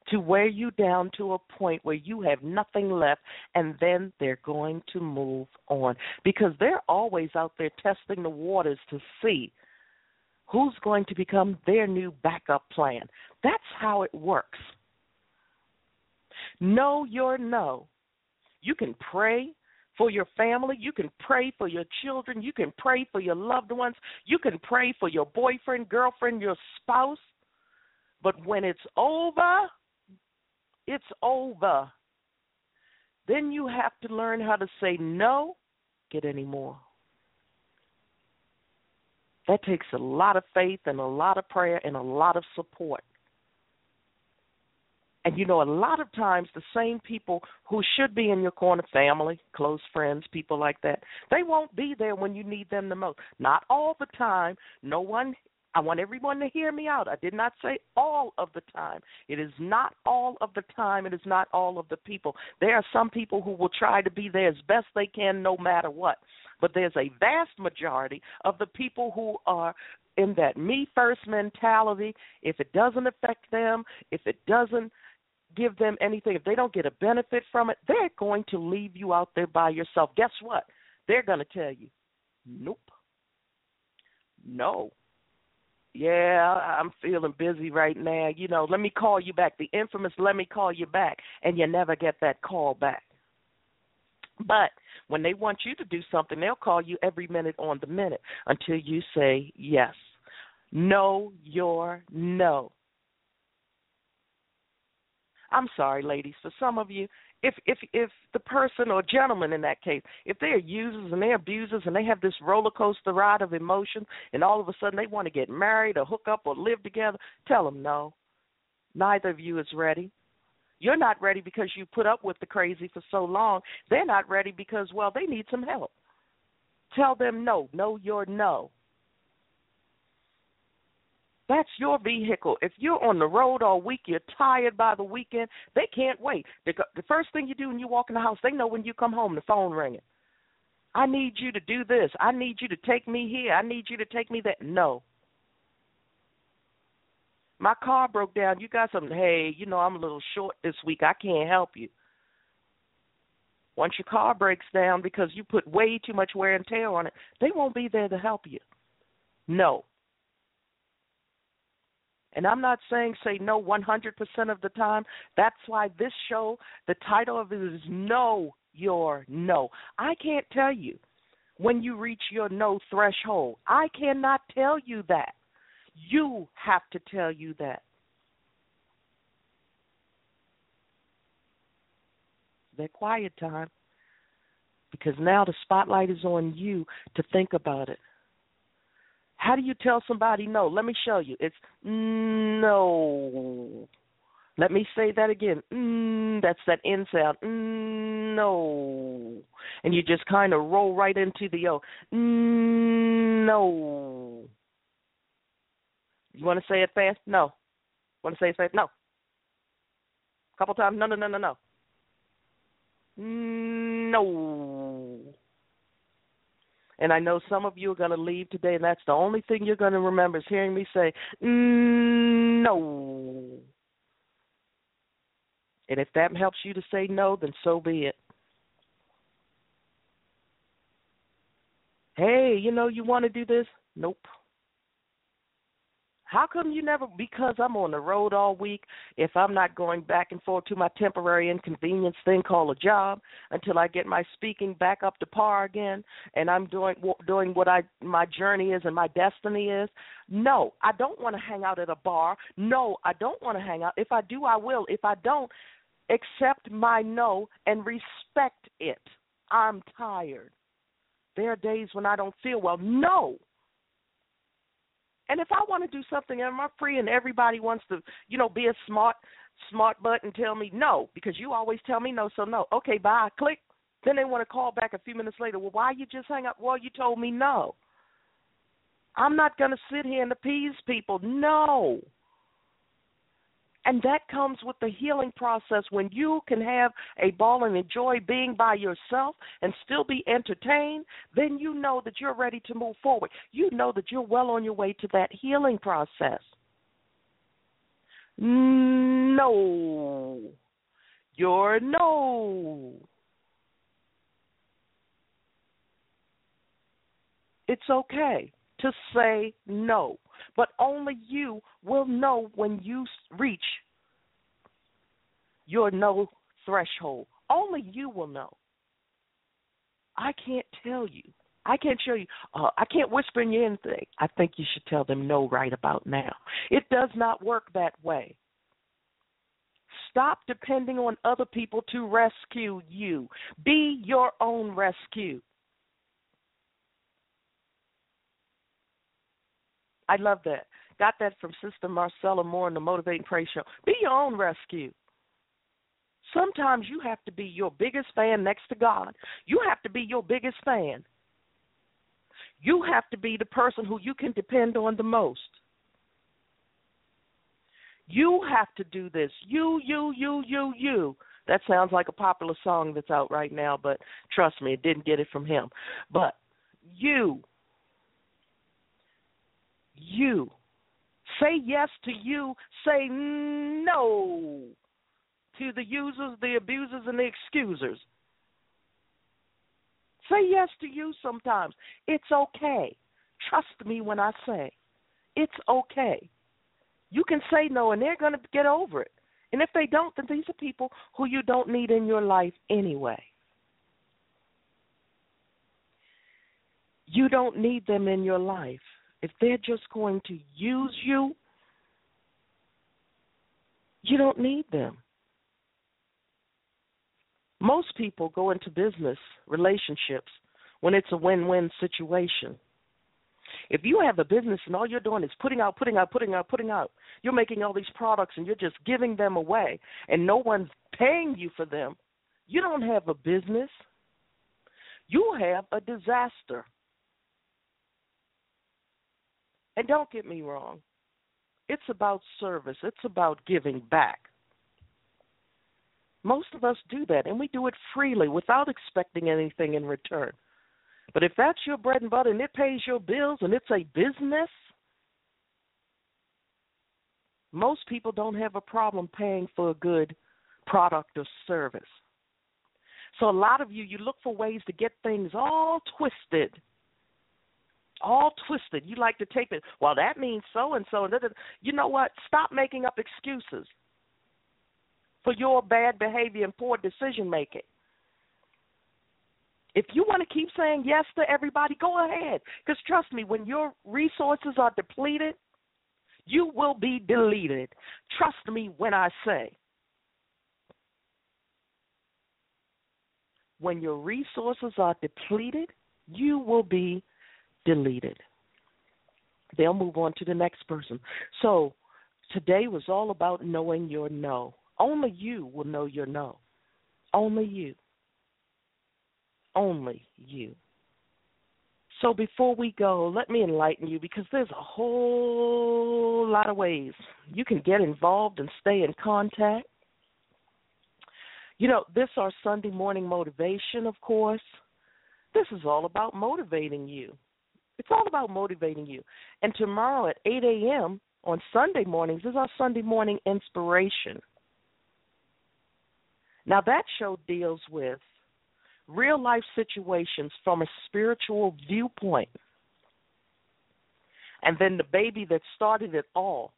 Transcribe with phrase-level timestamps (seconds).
[0.09, 3.21] to wear you down to a point where you have nothing left,
[3.55, 8.79] and then they're going to move on because they're always out there testing the waters
[8.89, 9.51] to see
[10.47, 13.01] who's going to become their new backup plan.
[13.43, 14.59] That's how it works.
[16.59, 17.87] Know your no.
[18.61, 19.53] You can pray
[19.97, 20.75] for your family.
[20.79, 22.41] You can pray for your children.
[22.41, 23.95] You can pray for your loved ones.
[24.25, 27.17] You can pray for your boyfriend, girlfriend, your spouse.
[28.23, 29.69] But when it's over,
[30.87, 31.91] it's over.
[33.27, 35.55] Then you have to learn how to say no,
[36.11, 36.77] get any more.
[39.47, 42.43] That takes a lot of faith and a lot of prayer and a lot of
[42.55, 43.03] support.
[45.23, 48.51] And you know, a lot of times the same people who should be in your
[48.51, 51.01] corner, family, close friends, people like that,
[51.31, 53.17] they won't be there when you need them the most.
[53.39, 54.55] Not all the time.
[54.83, 55.33] No one
[55.75, 57.09] I want everyone to hear me out.
[57.09, 59.01] I did not say all of the time.
[59.27, 61.05] It is not all of the time.
[61.05, 62.33] It is not all of the people.
[62.61, 65.57] There are some people who will try to be there as best they can no
[65.57, 66.19] matter what.
[66.61, 69.75] But there's a vast majority of the people who are
[70.15, 72.15] in that me first mentality.
[72.41, 74.93] If it doesn't affect them, if it doesn't
[75.57, 78.95] give them anything, if they don't get a benefit from it, they're going to leave
[78.95, 80.11] you out there by yourself.
[80.15, 80.63] Guess what?
[81.09, 81.89] They're going to tell you,
[82.45, 82.79] nope.
[84.47, 84.91] No,
[85.95, 88.29] yeah, I'm feeling busy right now.
[88.35, 89.57] You know, let me call you back.
[89.57, 93.03] The infamous let me call you back, and you never get that call back.
[94.45, 94.71] But
[95.07, 98.19] when they want you to do something, they'll call you every minute on the minute
[98.47, 99.93] until you say yes.
[100.73, 102.73] Know your no.
[105.51, 106.33] I'm sorry, ladies.
[106.41, 107.07] For some of you,
[107.45, 111.35] if if if the person or gentleman in that case, if they're users and they're
[111.35, 114.97] abusers and they have this roller coaster ride of emotion, and all of a sudden
[114.97, 118.13] they want to get married or hook up or live together, tell them no.
[118.95, 120.09] Neither of you is ready.
[120.79, 123.61] You're not ready because you put up with the crazy for so long.
[123.91, 125.91] They're not ready because well they need some help.
[126.95, 127.69] Tell them no.
[127.73, 128.71] Know your no.
[131.47, 132.57] That's your vehicle.
[132.61, 136.45] If you're on the road all week, you're tired by the weekend, they can't wait.
[136.65, 138.83] The, the first thing you do when you walk in the house, they know when
[138.83, 140.01] you come home, the phone ringing.
[140.95, 142.09] I need you to do this.
[142.19, 143.53] I need you to take me here.
[143.53, 144.55] I need you to take me there.
[144.61, 145.03] No.
[147.59, 148.59] My car broke down.
[148.59, 149.15] You got something.
[149.15, 151.03] Hey, you know, I'm a little short this week.
[151.03, 151.89] I can't help you.
[153.75, 157.07] Once your car breaks down because you put way too much wear and tear on
[157.07, 158.59] it, they won't be there to help you.
[159.47, 159.83] No.
[162.35, 165.05] And I'm not saying say no 100% of the time.
[165.37, 169.69] That's why this show, the title of it is Know Your No.
[169.97, 170.99] I can't tell you
[171.57, 173.57] when you reach your no threshold.
[173.67, 175.33] I cannot tell you that.
[176.09, 177.81] You have to tell you that.
[182.77, 183.69] That quiet time.
[184.91, 187.99] Because now the spotlight is on you to think about it.
[189.37, 190.67] How do you tell somebody no?
[190.67, 191.35] Let me show you.
[191.39, 192.75] It's no.
[194.57, 195.61] Let me say that again.
[195.73, 197.37] Mm, that's that N sound.
[197.43, 199.41] Mm, no.
[199.83, 201.81] And you just kind of roll right into the O.
[202.13, 204.43] Mm, no.
[206.33, 207.19] You want to say it fast?
[207.25, 207.53] No.
[208.23, 208.73] Want to say it fast?
[208.73, 208.83] No.
[208.83, 210.97] A couple times?
[210.97, 211.57] No, no, no, no, no.
[213.19, 214.21] Mm, no.
[216.99, 219.41] And I know some of you are going to leave today, and that's the only
[219.47, 223.59] thing you're going to remember is hearing me say, mm, no.
[225.89, 228.15] And if that helps you to say no, then so be it.
[232.15, 233.67] Hey, you know, you want to do this?
[233.95, 234.17] Nope.
[236.35, 237.07] How come you never?
[237.17, 238.83] Because I'm on the road all week.
[239.15, 243.21] If I'm not going back and forth to my temporary inconvenience thing called a job
[243.51, 247.69] until I get my speaking back up to par again, and I'm doing doing what
[247.69, 249.89] I my journey is and my destiny is.
[250.27, 252.35] No, I don't want to hang out at a bar.
[252.57, 253.93] No, I don't want to hang out.
[253.95, 254.85] If I do, I will.
[254.89, 255.49] If I don't,
[256.09, 258.99] accept my no and respect it.
[259.51, 260.51] I'm tired.
[261.37, 262.77] There are days when I don't feel well.
[262.77, 263.37] No,
[265.29, 266.99] and if I want to do something, am I free?
[266.99, 269.15] And everybody wants to, you know, be a smart,
[269.69, 272.29] smart butt and tell me no because you always tell me no.
[272.35, 272.65] So no.
[272.71, 273.29] Okay, bye.
[273.37, 273.59] Click.
[274.03, 275.57] Then they want to call back a few minutes later.
[275.57, 276.57] Well, why you just hang up?
[276.59, 277.73] Well, you told me no.
[279.17, 281.19] I'm not going to sit here and appease people.
[281.23, 282.01] No.
[283.85, 288.17] And that comes with the healing process when you can have a ball and enjoy
[288.27, 292.95] being by yourself and still be entertained, then you know that you're ready to move
[293.03, 293.29] forward.
[293.51, 296.41] You know that you're well on your way to that healing process.
[298.37, 299.21] No.
[301.35, 302.93] You're no.
[307.67, 310.17] It's okay to say no
[310.55, 313.05] but only you will know when you
[313.37, 313.59] reach
[315.65, 316.29] your no
[316.65, 317.27] threshold.
[317.49, 318.49] Only you will know.
[320.17, 321.23] I can't tell you.
[321.65, 322.27] I can't show you.
[322.53, 324.05] Uh, I can't whisper in anything.
[324.19, 326.31] I think you should tell them no right about now.
[326.69, 328.35] It does not work that way.
[330.11, 333.27] Stop depending on other people to rescue you.
[333.65, 335.41] Be your own rescue.
[340.09, 340.67] I love that.
[340.99, 343.63] Got that from Sister Marcella Moore in the Motivating Praise Show.
[343.85, 344.91] Be your own rescue.
[346.33, 349.13] Sometimes you have to be your biggest fan next to God.
[349.45, 351.03] You have to be your biggest fan.
[352.61, 355.39] You have to be the person who you can depend on the most.
[358.07, 359.31] You have to do this.
[359.47, 361.15] You, you, you, you, you.
[361.47, 363.99] That sounds like a popular song that's out right now, but
[364.33, 365.69] trust me, it didn't get it from him.
[366.11, 366.35] But
[366.95, 367.41] you
[369.97, 370.49] you.
[371.39, 372.55] Say yes to you.
[372.85, 374.61] Say no
[375.57, 377.99] to the users, the abusers, and the excusers.
[380.29, 381.73] Say yes to you sometimes.
[382.07, 382.95] It's okay.
[383.49, 384.71] Trust me when I say
[385.35, 386.27] it's okay.
[387.11, 389.11] You can say no, and they're going to get over it.
[389.53, 392.53] And if they don't, then these are people who you don't need in your life
[392.69, 393.21] anyway.
[397.05, 398.79] You don't need them in your life
[399.25, 401.35] if they're just going to use you,
[404.03, 404.97] you don't need them.
[407.59, 410.31] Most people go into business relationships
[410.81, 412.55] when it's a win win situation.
[413.71, 416.35] If you have a business and all you're doing is putting out, putting out, putting
[416.35, 416.91] out, putting out,
[417.23, 421.33] you're making all these products and you're just giving them away and no one's paying
[421.35, 421.95] you for them,
[422.45, 423.69] you don't have a business.
[425.07, 426.65] You have a disaster.
[429.77, 430.79] And don't get me wrong,
[431.67, 434.19] it's about service, it's about giving back.
[436.23, 440.31] Most of us do that, and we do it freely without expecting anything in return.
[441.13, 443.85] But if that's your bread and butter and it pays your bills and it's a
[443.93, 444.49] business,
[447.51, 450.15] most people don't have a problem paying for a good
[450.65, 451.81] product or service.
[453.19, 456.51] So a lot of you, you look for ways to get things all twisted
[458.05, 458.83] all twisted.
[458.85, 459.63] You like to take it.
[459.81, 461.09] Well, that means so and so.
[461.61, 462.11] You know what?
[462.27, 463.67] Stop making up excuses
[465.23, 467.63] for your bad behavior and poor decision making.
[469.73, 472.39] If you want to keep saying yes to everybody, go ahead.
[472.65, 475.35] Because trust me, when your resources are depleted,
[476.25, 477.69] you will be deleted.
[478.17, 479.51] Trust me when I say.
[483.59, 485.71] When your resources are depleted,
[486.07, 487.03] you will be
[487.65, 488.17] deleted.
[489.57, 490.99] They'll move on to the next person.
[491.41, 491.73] So
[492.31, 494.55] Today was all about knowing your no.
[494.79, 496.37] Only you will know your no.
[497.13, 497.75] Only you.
[499.55, 500.55] Only you.
[502.01, 506.91] So before we go, let me enlighten you because there's a whole lot of ways
[507.33, 509.67] you can get involved and stay in contact.
[511.57, 514.41] You know, this our Sunday morning motivation, of course.
[515.33, 517.15] This is all about motivating you.
[517.77, 519.01] It's all about motivating you.
[519.41, 520.99] And tomorrow at 8 a.m.
[521.23, 524.19] on Sunday mornings is our Sunday morning inspiration.
[526.45, 527.99] Now, that show deals with
[528.87, 532.29] real life situations from a spiritual viewpoint.
[534.43, 536.53] And then the baby that started it all,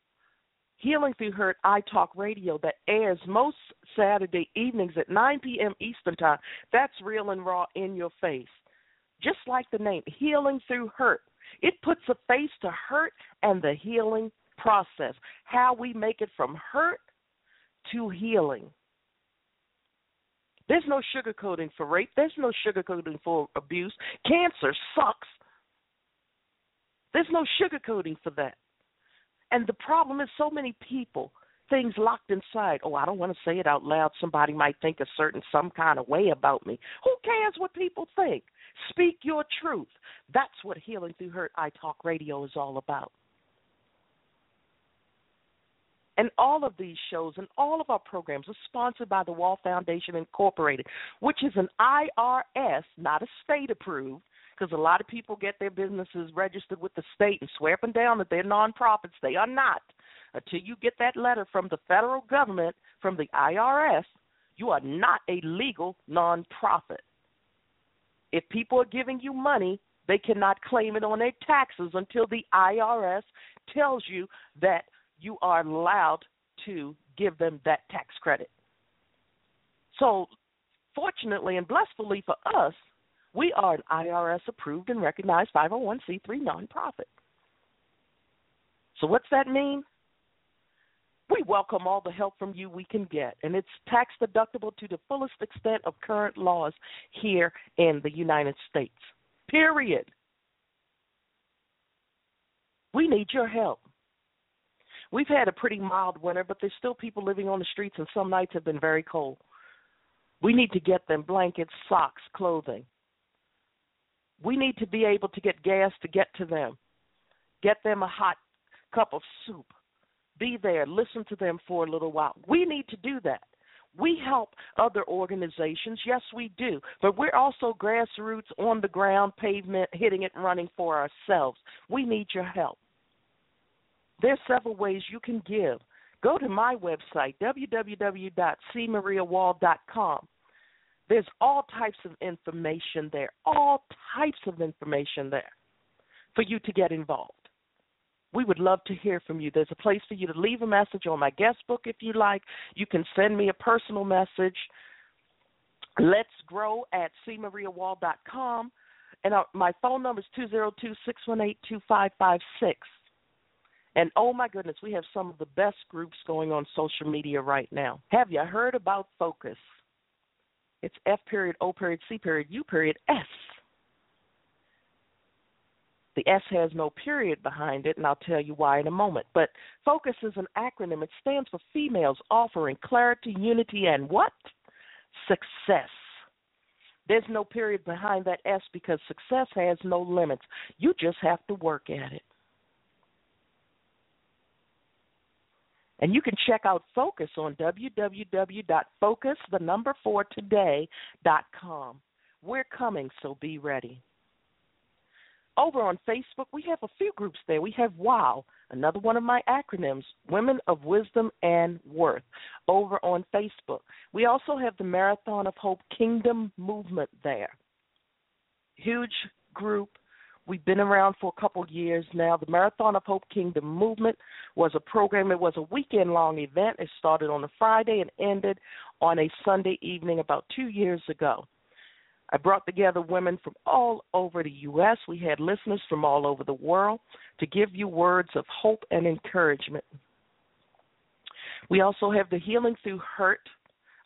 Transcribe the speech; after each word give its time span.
Healing 0.78 1.14
Through 1.18 1.32
Hurt 1.32 1.58
I 1.64 1.82
Talk 1.82 2.12
Radio, 2.16 2.60
that 2.62 2.76
airs 2.88 3.20
most 3.26 3.58
Saturday 3.96 4.50
evenings 4.56 4.94
at 4.98 5.10
9 5.10 5.40
p.m. 5.40 5.74
Eastern 5.80 6.16
Time. 6.18 6.38
That's 6.72 6.94
real 7.02 7.32
and 7.32 7.46
raw 7.46 7.66
in 7.76 7.96
your 7.96 8.12
face. 8.22 8.46
Just 9.22 9.40
like 9.48 9.66
the 9.72 9.78
name, 9.78 10.04
Healing 10.06 10.60
Through 10.68 10.92
Hurt. 10.96 11.22
It 11.62 11.74
puts 11.82 12.02
a 12.10 12.16
face 12.28 12.52
to 12.62 12.72
hurt 12.90 13.14
and 13.42 13.62
the 13.62 13.74
healing 13.74 14.32
process, 14.58 15.14
how 15.46 15.76
we 15.78 15.94
make 15.94 16.22
it 16.22 16.30
from 16.36 16.58
hurt 16.72 17.00
to 17.92 18.10
healing. 18.10 18.70
There's 20.68 20.84
no 20.88 21.02
sugarcoating 21.16 21.70
for 21.78 21.86
rape. 21.86 22.10
There's 22.16 22.34
no 22.38 22.52
sugarcoating 22.66 23.20
for 23.24 23.48
abuse. 23.56 23.94
Cancer 24.28 24.76
sucks. 24.96 25.28
There's 27.14 27.28
no 27.32 27.46
sugarcoating 27.62 28.18
for 28.24 28.32
that. 28.32 28.56
And 29.52 29.66
the 29.66 29.74
problem 29.74 30.20
is 30.20 30.28
so 30.38 30.50
many 30.50 30.76
people, 30.88 31.32
things 31.70 31.94
locked 31.98 32.32
inside. 32.32 32.80
Oh, 32.84 32.96
I 32.96 33.06
don't 33.06 33.18
want 33.18 33.34
to 33.34 33.40
say 33.50 33.60
it 33.60 33.68
out 33.68 33.84
loud. 33.84 34.12
Somebody 34.20 34.54
might 34.54 34.76
think 34.82 35.00
a 35.00 35.06
certain 35.16 35.42
some 35.52 35.70
kind 35.72 36.00
of 36.00 36.08
way 36.08 36.30
about 36.30 36.66
me. 36.66 36.80
Who 37.04 37.16
cares 37.24 37.54
what 37.58 37.74
people 37.74 38.08
think? 38.16 38.44
Speak 38.90 39.20
your 39.24 39.44
truth. 39.62 39.88
That's 40.34 40.64
what 40.64 40.78
Healing 40.78 41.16
Through 41.18 41.32
Hurt 41.32 41.52
I 41.56 41.70
Talk 41.82 42.04
Radio 42.04 42.44
is 42.44 42.52
all 42.56 42.78
about. 42.78 43.12
And 46.18 46.32
all 46.38 46.64
of 46.66 46.74
these 46.80 46.98
shows 47.12 47.34
and 47.38 47.48
all 47.58 47.80
of 47.80 47.92
our 47.92 48.00
programs 48.00 48.48
are 48.48 48.56
sponsored 48.66 49.08
by 49.08 49.24
the 49.24 49.32
Wall 49.32 49.60
Foundation 49.64 50.16
Incorporated, 50.16 50.88
which 51.20 51.44
is 51.44 51.54
an 51.56 51.70
IRS, 51.80 52.84
not 52.98 53.22
a 53.22 53.28
state 53.44 53.70
approved, 53.70 54.24
because 54.58 54.74
a 54.74 54.82
lot 54.82 55.00
of 55.00 55.08
people 55.08 55.36
get 55.36 55.56
their 55.60 55.70
businesses 55.70 56.32
registered 56.34 56.82
with 56.82 56.94
the 56.96 57.04
state 57.14 57.40
and 57.42 57.50
swear 57.58 57.76
up 57.76 57.84
and 57.84 57.94
down 57.94 58.18
that 58.18 58.30
they're 58.32 58.44
nonprofits. 58.44 59.14
They 59.22 59.36
are 59.36 59.46
not. 59.46 59.82
Until 60.38 60.60
you 60.60 60.76
get 60.82 60.94
that 61.00 61.18
letter 61.18 61.48
from 61.52 61.68
the 61.70 61.80
federal 61.88 62.22
government, 62.30 62.76
from 63.02 63.18
the 63.18 63.28
IRS, 63.34 64.04
you 64.58 64.70
are 64.70 64.80
not 64.82 65.22
a 65.28 65.42
legal 65.44 65.96
nonprofit. 66.08 67.02
If 68.32 68.48
people 68.50 68.80
are 68.80 68.86
giving 68.86 69.20
you 69.20 69.34
money, 69.34 69.80
they 70.08 70.20
cannot 70.20 70.62
claim 70.62 70.96
it 70.96 71.04
on 71.04 71.18
their 71.18 71.32
taxes 71.46 71.90
until 71.94 72.28
the 72.28 72.46
IRS 72.54 73.24
tells 73.74 74.04
you 74.08 74.28
that 74.62 74.86
you 75.20 75.38
are 75.42 75.66
allowed 75.66 76.24
to 76.66 76.96
give 77.18 77.36
them 77.40 77.60
that 77.66 77.80
tax 77.90 78.14
credit. 78.22 78.52
So, 79.98 80.28
fortunately 80.94 81.58
and 81.58 81.68
blissfully 81.68 82.24
for 82.26 82.36
us, 82.56 82.74
we 83.34 83.52
are 83.54 83.74
an 83.74 83.82
IRS 83.92 84.42
approved 84.48 84.92
and 84.92 85.02
recognized 85.02 85.50
501c3 85.56 86.22
nonprofit. 86.28 87.10
So, 89.00 89.08
what's 89.08 89.26
that 89.32 89.48
mean? 89.48 89.84
We 91.30 91.44
welcome 91.46 91.88
all 91.88 92.02
the 92.02 92.12
help 92.12 92.36
from 92.40 92.54
you 92.56 92.70
we 92.70 92.86
can 92.86 93.04
get, 93.06 93.36
and 93.44 93.56
it's 93.56 93.68
tax 93.90 94.14
deductible 94.22 94.76
to 94.78 94.88
the 94.88 95.00
fullest 95.08 95.34
extent 95.42 95.82
of 95.86 95.94
current 96.02 96.38
laws 96.38 96.74
here 97.22 97.52
in 97.78 98.00
the 98.04 98.12
United 98.12 98.56
States. 98.70 98.96
Period. 99.50 100.06
We 102.94 103.08
need 103.08 103.28
your 103.34 103.48
help. 103.48 103.80
We've 105.12 105.28
had 105.28 105.48
a 105.48 105.54
pretty 105.54 105.80
mild 105.80 106.22
winter, 106.22 106.44
but 106.44 106.58
there's 106.62 106.74
still 106.78 106.96
people 106.96 107.24
living 107.24 107.48
on 107.50 107.60
the 107.60 107.66
streets, 107.72 107.96
and 107.98 108.08
some 108.14 108.30
nights 108.30 108.54
have 108.54 108.66
been 108.66 108.80
very 108.80 109.04
cold. 109.04 109.38
We 110.42 110.54
need 110.54 110.72
to 110.72 110.80
get 110.80 111.08
them 111.08 111.24
blankets, 111.24 111.72
socks, 111.90 112.22
clothing. 112.34 112.86
We 114.44 114.56
need 114.56 114.78
to 114.78 114.88
be 114.88 115.04
able 115.04 115.30
to 115.30 115.42
get 115.42 115.62
gas 115.64 115.92
to 116.02 116.08
get 116.08 116.28
to 116.36 116.46
them. 116.46 116.78
Get 117.64 117.78
them 117.84 118.04
a 118.04 118.08
hot 118.08 118.38
cup 118.94 119.10
of 119.14 119.22
soup. 119.46 119.66
Be 120.40 120.58
there, 120.62 120.86
listen 120.86 121.26
to 121.30 121.36
them 121.36 121.58
for 121.68 121.86
a 121.86 121.92
little 121.92 122.12
while. 122.12 122.36
We 122.48 122.66
need 122.66 122.88
to 122.90 122.98
do 122.98 123.20
that. 123.24 123.42
We 123.98 124.20
help 124.24 124.50
other 124.78 125.04
organizations, 125.08 126.00
yes, 126.06 126.22
we 126.36 126.52
do, 126.58 126.80
but 127.02 127.18
we're 127.18 127.36
also 127.36 127.76
grassroots, 127.80 128.44
on 128.60 128.80
the 128.80 128.88
ground, 128.88 129.36
pavement, 129.38 129.90
hitting 129.94 130.22
it 130.24 130.32
and 130.36 130.44
running 130.44 130.70
for 130.78 130.98
ourselves. 130.98 131.58
We 131.90 132.06
need 132.06 132.28
your 132.34 132.44
help. 132.44 132.78
There's 134.22 134.40
several 134.48 134.76
ways 134.76 135.02
you 135.12 135.20
can 135.20 135.42
give. 135.48 135.80
Go 136.24 136.38
to 136.38 136.48
my 136.50 136.76
website, 136.76 137.36
www.cmariawall.com. 137.42 140.28
There's 141.10 141.26
all 141.40 141.66
types 141.78 141.98
of 142.06 142.12
information 142.22 143.10
there, 143.14 143.30
all 143.46 143.86
types 144.16 144.40
of 144.46 144.62
information 144.62 145.30
there 145.30 145.50
for 146.36 146.42
you 146.42 146.60
to 146.60 146.74
get 146.74 146.92
involved. 146.92 147.47
We 148.34 148.44
would 148.44 148.60
love 148.60 148.84
to 148.86 148.96
hear 148.96 149.22
from 149.26 149.40
you. 149.40 149.52
There's 149.54 149.68
a 149.72 149.76
place 149.76 150.02
for 150.08 150.14
you 150.14 150.28
to 150.28 150.40
leave 150.40 150.62
a 150.62 150.68
message 150.68 151.08
on 151.08 151.20
my 151.20 151.30
guest 151.32 151.58
book 151.68 151.82
if 151.86 151.98
you 152.02 152.14
like. 152.14 152.44
You 152.76 152.86
can 152.86 153.06
send 153.16 153.38
me 153.38 153.50
a 153.50 153.54
personal 153.54 154.04
message. 154.04 154.56
Let's 156.00 156.30
grow 156.46 156.84
at 156.94 157.12
cmariawall.com. 157.28 158.72
And 159.24 159.34
our, 159.34 159.46
my 159.54 159.72
phone 159.82 160.04
number 160.04 160.22
is 160.22 160.28
202 160.36 160.94
618 161.06 161.56
2556. 161.68 162.80
And 163.96 164.12
oh 164.16 164.32
my 164.32 164.48
goodness, 164.48 164.76
we 164.84 164.92
have 164.92 165.04
some 165.12 165.30
of 165.30 165.40
the 165.40 165.48
best 165.56 165.78
groups 165.90 166.18
going 166.28 166.52
on 166.52 166.66
social 166.76 167.10
media 167.10 167.42
right 167.42 167.68
now. 167.72 168.00
Have 168.10 168.32
you 168.32 168.42
heard 168.42 168.76
about 168.76 169.08
Focus? 169.18 169.58
It's 170.84 170.96
F 171.08 171.20
period, 171.28 171.56
O 171.62 171.74
period, 171.74 172.00
C 172.08 172.20
period, 172.20 172.48
U 172.52 172.64
period, 172.64 172.98
S. 173.10 173.16
The 176.18 176.28
S 176.28 176.42
has 176.50 176.72
no 176.74 176.90
period 176.90 177.44
behind 177.44 177.86
it, 177.86 177.96
and 177.96 178.06
I'll 178.06 178.16
tell 178.16 178.42
you 178.42 178.56
why 178.56 178.80
in 178.80 178.88
a 178.88 178.92
moment. 178.92 179.28
But 179.36 179.52
FOCUS 179.86 180.16
is 180.24 180.34
an 180.36 180.48
acronym. 180.58 181.04
It 181.04 181.12
stands 181.22 181.48
for 181.48 181.60
Females 181.72 182.18
Offering 182.32 182.76
Clarity, 182.84 183.36
Unity, 183.38 183.86
and 183.86 184.10
what? 184.10 184.34
Success. 185.28 185.90
There's 187.08 187.24
no 187.30 187.44
period 187.44 187.86
behind 187.86 188.26
that 188.26 188.40
S 188.46 188.64
because 188.74 189.00
success 189.08 189.46
has 189.54 189.78
no 189.84 190.02
limits. 190.02 190.42
You 190.80 190.96
just 191.00 191.20
have 191.22 191.46
to 191.50 191.54
work 191.54 191.92
at 191.92 192.12
it. 192.12 192.24
And 196.00 196.16
you 196.16 196.24
can 196.24 196.36
check 196.48 196.62
out 196.66 196.84
Focus 196.96 197.30
on 197.38 197.54
www.focus, 197.58 199.38
the 199.52 199.60
number 199.60 199.94
four 200.04 200.24
today.com. 200.24 202.00
We're 202.42 202.66
coming, 202.76 203.12
so 203.22 203.38
be 203.40 203.60
ready. 203.60 204.02
Over 205.58 205.82
on 205.82 205.98
Facebook, 206.08 206.46
we 206.54 206.64
have 206.68 206.80
a 206.84 206.88
few 206.98 207.12
groups 207.16 207.40
there. 207.48 207.62
We 207.62 207.72
have 207.78 207.98
WOW, 207.98 208.46
another 208.70 209.00
one 209.00 209.18
of 209.18 209.24
my 209.24 209.42
acronyms, 209.50 210.04
Women 210.30 210.60
of 210.68 210.84
Wisdom 210.84 211.32
and 211.42 211.80
Worth, 211.92 212.24
over 212.68 213.04
on 213.04 213.26
Facebook. 213.34 213.80
We 214.14 214.26
also 214.26 214.58
have 214.58 214.78
the 214.78 214.84
Marathon 214.84 215.48
of 215.48 215.56
Hope 215.58 215.80
Kingdom 215.98 216.52
Movement 216.58 217.10
there. 217.24 217.50
Huge 218.76 219.14
group 219.54 219.90
We've 220.48 220.64
been 220.64 220.80
around 220.80 221.16
for 221.20 221.34
a 221.36 221.42
couple 221.42 221.66
years 221.68 222.06
now. 222.14 222.38
The 222.38 222.50
Marathon 222.50 222.96
of 222.96 223.04
Hope 223.04 223.24
Kingdom 223.34 223.66
movement 223.66 224.18
was 224.56 224.72
a 224.76 224.80
program. 224.80 225.30
It 225.32 225.40
was 225.40 225.54
a 225.58 225.64
weekend 225.64 226.14
long 226.14 226.40
event. 226.40 226.78
It 226.80 226.90
started 226.98 227.30
on 227.30 227.44
a 227.44 227.50
Friday 227.60 228.00
and 228.00 228.10
ended 228.18 228.58
on 229.02 229.20
a 229.20 229.30
Sunday 229.44 229.78
evening 229.82 230.20
about 230.20 230.46
two 230.56 230.70
years 230.70 231.02
ago. 231.10 231.46
I 232.32 232.38
brought 232.38 232.66
together 232.66 233.02
women 233.02 233.40
from 233.44 233.54
all 233.66 234.04
over 234.14 234.44
the 234.44 234.52
U.S. 234.52 234.98
We 235.08 235.18
had 235.18 235.40
listeners 235.40 235.82
from 235.88 236.04
all 236.04 236.28
over 236.28 236.44
the 236.44 236.54
world 236.54 237.00
to 237.40 237.48
give 237.48 237.74
you 237.74 237.88
words 237.88 238.30
of 238.36 238.46
hope 238.48 238.84
and 238.92 239.08
encouragement. 239.08 239.86
We 241.70 241.82
also 241.82 242.12
have 242.12 242.30
the 242.30 242.40
Healing 242.40 242.76
Through 242.84 243.02
Hurt 243.18 243.42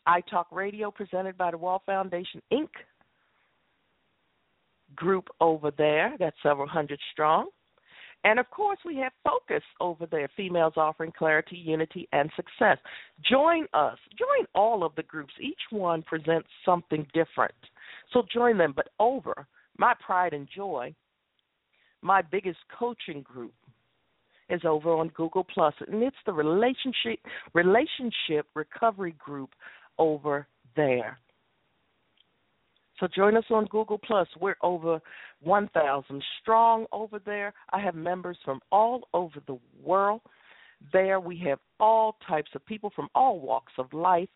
I 0.06 0.20
Talk 0.22 0.48
Radio 0.50 0.90
presented 0.90 1.36
by 1.36 1.50
the 1.50 1.58
Wall 1.58 1.82
Foundation, 1.86 2.42
Inc 2.52 2.68
group 4.94 5.28
over 5.40 5.70
there 5.70 6.14
that's 6.18 6.36
several 6.42 6.68
hundred 6.68 7.00
strong. 7.12 7.48
And 8.24 8.38
of 8.38 8.48
course, 8.50 8.78
we 8.84 8.96
have 8.98 9.12
Focus 9.24 9.64
over 9.80 10.06
there, 10.06 10.28
Females 10.36 10.74
Offering 10.76 11.12
Clarity, 11.16 11.56
Unity, 11.56 12.08
and 12.12 12.30
Success. 12.36 12.78
Join 13.28 13.66
us. 13.74 13.98
Join 14.16 14.46
all 14.54 14.84
of 14.84 14.94
the 14.94 15.02
groups. 15.02 15.32
Each 15.40 15.60
one 15.70 16.02
presents 16.02 16.48
something 16.64 17.04
different. 17.12 17.54
So 18.12 18.22
join 18.32 18.58
them. 18.58 18.72
But 18.74 18.88
over 18.98 19.46
my 19.76 19.94
pride 20.04 20.32
and 20.34 20.48
joy, 20.54 20.94
my 22.02 22.22
biggest 22.22 22.58
coaching 22.78 23.22
group 23.22 23.54
is 24.50 24.60
over 24.64 24.92
on 24.92 25.08
Google 25.08 25.44
Plus, 25.44 25.74
and 25.88 26.02
it's 26.02 26.16
the 26.26 26.32
relationship 26.32 27.20
relationship 27.54 28.46
recovery 28.54 29.14
group 29.18 29.50
over 29.98 30.46
there. 30.76 31.18
So 32.98 33.08
join 33.08 33.36
us 33.36 33.44
on 33.50 33.66
Google 33.66 33.98
Plus. 33.98 34.28
We're 34.40 34.56
over 34.62 35.00
1,000 35.42 36.22
strong 36.40 36.86
over 36.92 37.18
there. 37.18 37.52
I 37.72 37.80
have 37.80 37.94
members 37.94 38.36
from 38.44 38.60
all 38.70 39.08
over 39.12 39.42
the 39.46 39.58
world. 39.82 40.20
There 40.92 41.18
we 41.18 41.36
have 41.48 41.58
all 41.80 42.16
types 42.28 42.50
of 42.54 42.64
people 42.64 42.92
from 42.94 43.08
all 43.14 43.40
walks 43.40 43.72
of 43.78 43.92
life. 43.92 44.28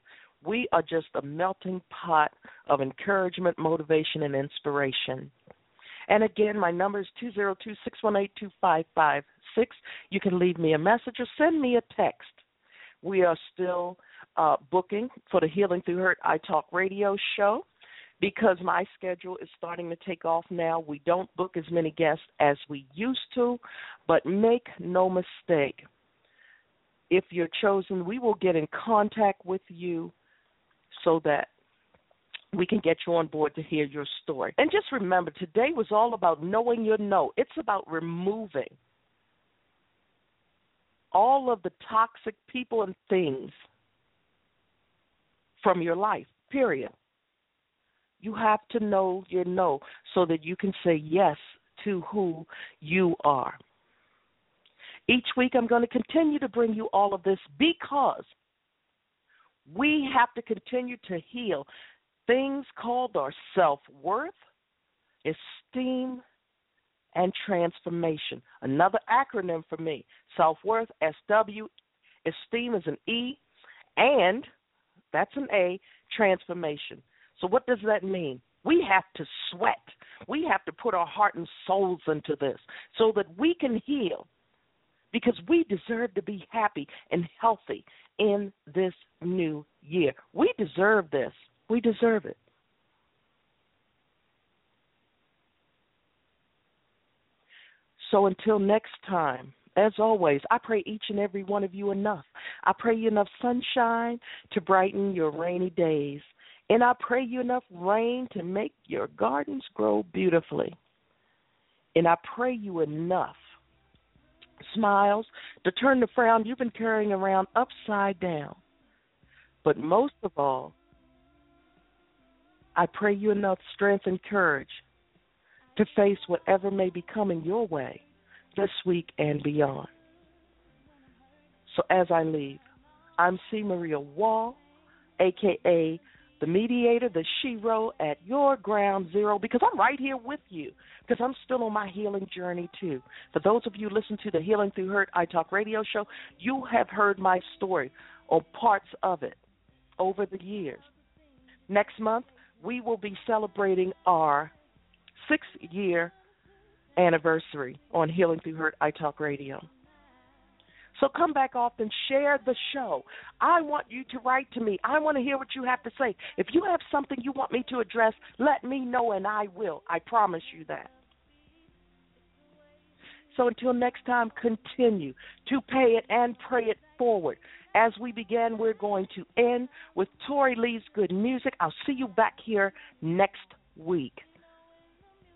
We 0.44 0.68
are 0.72 0.83
just 0.83 1.09
a 1.14 1.22
melting 1.22 1.81
pot 1.90 2.33
of 2.68 2.81
encouragement, 2.81 3.59
motivation, 3.59 4.22
and 4.22 4.35
inspiration. 4.35 5.31
And 6.09 6.22
again, 6.22 6.59
my 6.59 6.70
number 6.70 7.01
is 7.01 7.07
202 7.20 7.75
618 7.85 8.31
2556. 8.38 9.77
You 10.11 10.20
can 10.20 10.38
leave 10.38 10.59
me 10.59 10.75
a 10.75 10.79
message 10.79 11.16
or 11.18 11.27
send 11.37 11.61
me 11.61 11.77
a 11.77 11.83
text. 11.96 12.29
We 13.03 13.22
are 13.22 13.37
still 13.53 13.99
uh, 14.37 14.57
booking 14.70 15.09
for 15.31 15.40
the 15.40 15.49
Healing 15.49 15.83
Through 15.85 15.99
Hurt 15.99 16.18
I 16.22 16.38
Talk 16.38 16.66
radio 16.72 17.16
show 17.37 17.64
because 18.20 18.57
my 18.62 18.85
schedule 18.96 19.37
is 19.42 19.49
starting 19.57 19.90
to 19.90 19.96
take 20.07 20.25
off 20.25 20.44
now. 20.51 20.81
We 20.81 21.01
don't 21.05 21.35
book 21.37 21.57
as 21.57 21.64
many 21.70 21.90
guests 21.90 22.25
as 22.40 22.57
we 22.68 22.87
used 22.94 23.20
to, 23.35 23.59
but 24.07 24.25
make 24.25 24.66
no 24.79 25.11
mistake. 25.11 25.85
If 27.11 27.25
you're 27.31 27.49
chosen, 27.61 28.05
we 28.05 28.18
will 28.18 28.35
get 28.35 28.57
in 28.57 28.66
contact 28.85 29.44
with 29.44 29.61
you 29.68 30.12
so 31.07 31.21
that 31.25 31.49
we 32.53 32.66
can 32.66 32.81
get 32.81 32.97
you 33.07 33.14
on 33.14 33.29
board 33.29 33.55
to 33.55 33.62
hear 33.62 33.85
your 33.85 34.07
story. 34.23 34.53
And 34.59 34.71
just 34.71 34.87
remember, 34.90 35.31
today 35.31 35.69
was 35.75 35.87
all 35.90 36.14
about 36.14 36.42
knowing 36.42 36.85
your 36.85 36.99
no. 36.99 37.33
It's 37.37 37.51
about 37.59 37.90
removing 37.90 38.69
all 41.12 41.51
of 41.51 41.62
the 41.62 41.71
toxic 41.88 42.35
people 42.49 42.83
and 42.83 42.95
things 43.09 43.51
from 45.62 45.81
your 45.81 45.97
life, 45.97 46.27
period. 46.51 46.90
You 48.21 48.35
have 48.35 48.61
to 48.71 48.81
know 48.81 49.25
your 49.29 49.45
no 49.45 49.79
so 50.14 50.27
that 50.27 50.45
you 50.45 50.57
can 50.57 50.73
say 50.85 50.97
yes 50.97 51.37
to 51.85 52.01
who 52.03 52.45
you 52.81 53.14
are. 53.23 53.55
Each 55.09 55.27
week, 55.37 55.53
I'm 55.55 55.69
going 55.69 55.83
to 55.83 55.88
continue 55.88 56.40
to 56.40 56.49
bring 56.49 56.75
you 56.75 56.87
all 56.87 57.14
of 57.14 57.23
this 57.23 57.38
because 57.59 58.25
we 59.74 60.09
have 60.14 60.33
to 60.35 60.42
continue 60.42 60.96
to 61.09 61.18
heal 61.31 61.66
things 62.26 62.64
called 62.81 63.16
our 63.16 63.33
self 63.55 63.81
worth, 64.02 64.31
esteem, 65.24 66.22
and 67.14 67.33
transformation. 67.46 68.42
Another 68.62 68.98
acronym 69.11 69.64
for 69.68 69.79
me 69.79 70.05
self 70.37 70.59
worth, 70.64 70.88
SW, 71.02 71.66
esteem 72.26 72.74
is 72.74 72.83
an 72.87 72.98
E, 73.12 73.38
and 73.96 74.44
that's 75.12 75.35
an 75.37 75.48
A, 75.52 75.81
transformation. 76.14 77.02
So, 77.40 77.46
what 77.46 77.66
does 77.66 77.79
that 77.87 78.05
mean? 78.05 78.40
We 78.64 78.85
have 78.88 79.05
to 79.16 79.24
sweat. 79.50 79.74
We 80.29 80.46
have 80.50 80.64
to 80.64 80.72
put 80.72 80.94
our 80.94 81.07
heart 81.07 81.35
and 81.37 81.48
souls 81.66 82.00
into 82.09 82.37
this 82.40 82.59
so 82.98 83.12
that 83.16 83.26
we 83.38 83.55
can 83.55 83.81
heal 83.85 84.26
because 85.12 85.38
we 85.49 85.64
deserve 85.64 86.14
to 86.14 86.23
be 86.23 86.47
happy 86.51 86.87
and 87.11 87.29
healthy 87.40 87.85
in 88.19 88.53
this 88.75 88.95
new 89.23 89.64
year. 89.83 90.12
We 90.33 90.53
deserve 90.59 91.11
this. 91.11 91.33
We 91.69 91.81
deserve 91.81 92.25
it. 92.25 92.37
So 98.11 98.27
until 98.27 98.59
next 98.59 98.92
time, 99.09 99.53
as 99.77 99.92
always, 99.99 100.40
I 100.51 100.59
pray 100.59 100.83
each 100.87 101.05
and 101.09 101.19
every 101.19 101.42
one 101.42 101.64
of 101.64 101.75
you 101.75 101.90
enough. 101.90 102.25
I 102.64 102.73
pray 102.79 102.95
you 102.95 103.09
enough 103.09 103.29
sunshine 103.42 104.19
to 104.53 104.61
brighten 104.61 105.14
your 105.14 105.31
rainy 105.31 105.71
days. 105.71 106.21
And 106.71 106.83
I 106.83 106.95
pray 106.99 107.23
you 107.23 107.40
enough 107.40 107.64
rain 107.71 108.27
to 108.33 108.42
make 108.42 108.73
your 108.87 109.09
gardens 109.09 109.64
grow 109.75 110.05
beautifully. 110.12 110.75
And 111.95 112.09
I 112.09 112.16
pray 112.35 112.53
you 112.53 112.81
enough 112.81 113.37
smiles 114.75 115.27
to 115.64 115.73
turn 115.73 116.01
the 116.01 116.09
frown 116.14 116.45
you've 116.45 116.59
been 116.59 116.71
carrying 116.71 117.12
around 117.12 117.49
upside 117.57 118.19
down. 118.21 118.55
But 119.64 119.79
most 119.79 120.14
of 120.23 120.33
all, 120.37 120.73
I 122.77 122.87
pray 122.87 123.14
you 123.14 123.31
enough 123.31 123.59
strength 123.75 124.07
and 124.07 124.23
courage 124.23 124.69
to 125.77 125.85
face 125.97 126.19
whatever 126.27 126.71
may 126.71 126.90
be 126.90 127.05
coming 127.12 127.42
your 127.45 127.66
way 127.66 128.03
this 128.57 128.71
week 128.85 129.09
and 129.19 129.42
beyond. 129.42 129.88
So 131.75 131.83
as 131.90 132.07
I 132.11 132.23
leave, 132.23 132.59
I'm 133.19 133.38
C. 133.51 133.62
Maria 133.62 134.01
Wall, 134.01 134.57
aka 135.21 136.01
the 136.40 136.46
mediator, 136.46 137.09
the 137.09 137.25
shero 137.42 137.90
at 138.01 138.18
your 138.25 138.57
ground 138.57 139.09
zero, 139.12 139.38
because 139.38 139.61
I'm 139.62 139.79
right 139.79 139.99
here 139.99 140.16
with 140.16 140.40
you, 140.49 140.72
because 141.07 141.22
I'm 141.25 141.35
still 141.44 141.62
on 141.64 141.72
my 141.72 141.88
healing 141.88 142.29
journey 142.35 142.68
too. 142.81 143.03
For 143.33 143.40
those 143.40 143.62
of 143.66 143.75
you 143.77 143.88
listen 143.88 144.18
to 144.25 144.31
the 144.31 144.40
Healing 144.40 144.70
Through 144.75 144.88
Hurt 144.88 145.09
I 145.14 145.25
Talk 145.25 145.53
radio 145.53 145.83
show, 145.92 146.05
you 146.38 146.64
have 146.70 146.88
heard 146.88 147.18
my 147.18 147.40
story 147.57 147.90
or 148.29 148.42
parts 148.59 148.88
of 149.03 149.22
it 149.22 149.37
over 149.99 150.27
the 150.27 150.42
years. 150.42 150.81
Next 151.68 151.99
month, 151.99 152.27
we 152.62 152.81
will 152.81 152.96
be 152.96 153.16
celebrating 153.27 153.92
our 154.05 154.51
six 155.29 155.46
year 155.70 156.12
anniversary 156.96 157.79
on 157.92 158.09
Healing 158.09 158.40
Through 158.40 158.57
Hurt 158.57 158.75
I 158.81 158.90
Talk 158.90 159.20
Radio. 159.20 159.61
So 161.00 161.09
come 161.09 161.32
back 161.32 161.54
often, 161.54 161.90
share 162.09 162.38
the 162.46 162.54
show. 162.72 163.04
I 163.40 163.61
want 163.61 163.87
you 163.90 164.02
to 164.12 164.18
write 164.24 164.50
to 164.52 164.61
me. 164.61 164.78
I 164.82 164.98
want 164.98 165.16
to 165.16 165.22
hear 165.22 165.37
what 165.37 165.48
you 165.54 165.62
have 165.64 165.82
to 165.82 165.90
say. 165.98 166.16
If 166.37 166.48
you 166.52 166.64
have 166.64 166.80
something 166.90 167.18
you 167.20 167.32
want 167.32 167.52
me 167.52 167.64
to 167.68 167.80
address, 167.80 168.14
let 168.38 168.64
me 168.64 168.80
know 168.80 169.12
and 169.12 169.26
I 169.26 169.46
will. 169.54 169.82
I 169.88 169.98
promise 169.98 170.42
you 170.56 170.64
that. 170.68 170.90
So 173.37 173.48
until 173.48 173.74
next 173.74 174.06
time, 174.06 174.32
continue 174.40 175.12
to 175.50 175.61
pay 175.61 175.98
it 175.98 176.04
and 176.09 176.35
pray 176.48 176.64
it 176.64 176.78
forward. 176.96 177.37
As 177.74 177.92
we 178.00 178.11
begin, 178.11 178.56
we're 178.59 178.72
going 178.72 179.06
to 179.14 179.26
end 179.37 179.68
with 179.94 180.09
Tori 180.26 180.54
Lee's 180.56 180.80
good 180.94 181.12
music. 181.12 181.52
I'll 181.61 181.74
see 181.87 181.92
you 181.92 182.09
back 182.09 182.37
here 182.42 182.72
next 183.02 183.37
week 183.76 184.14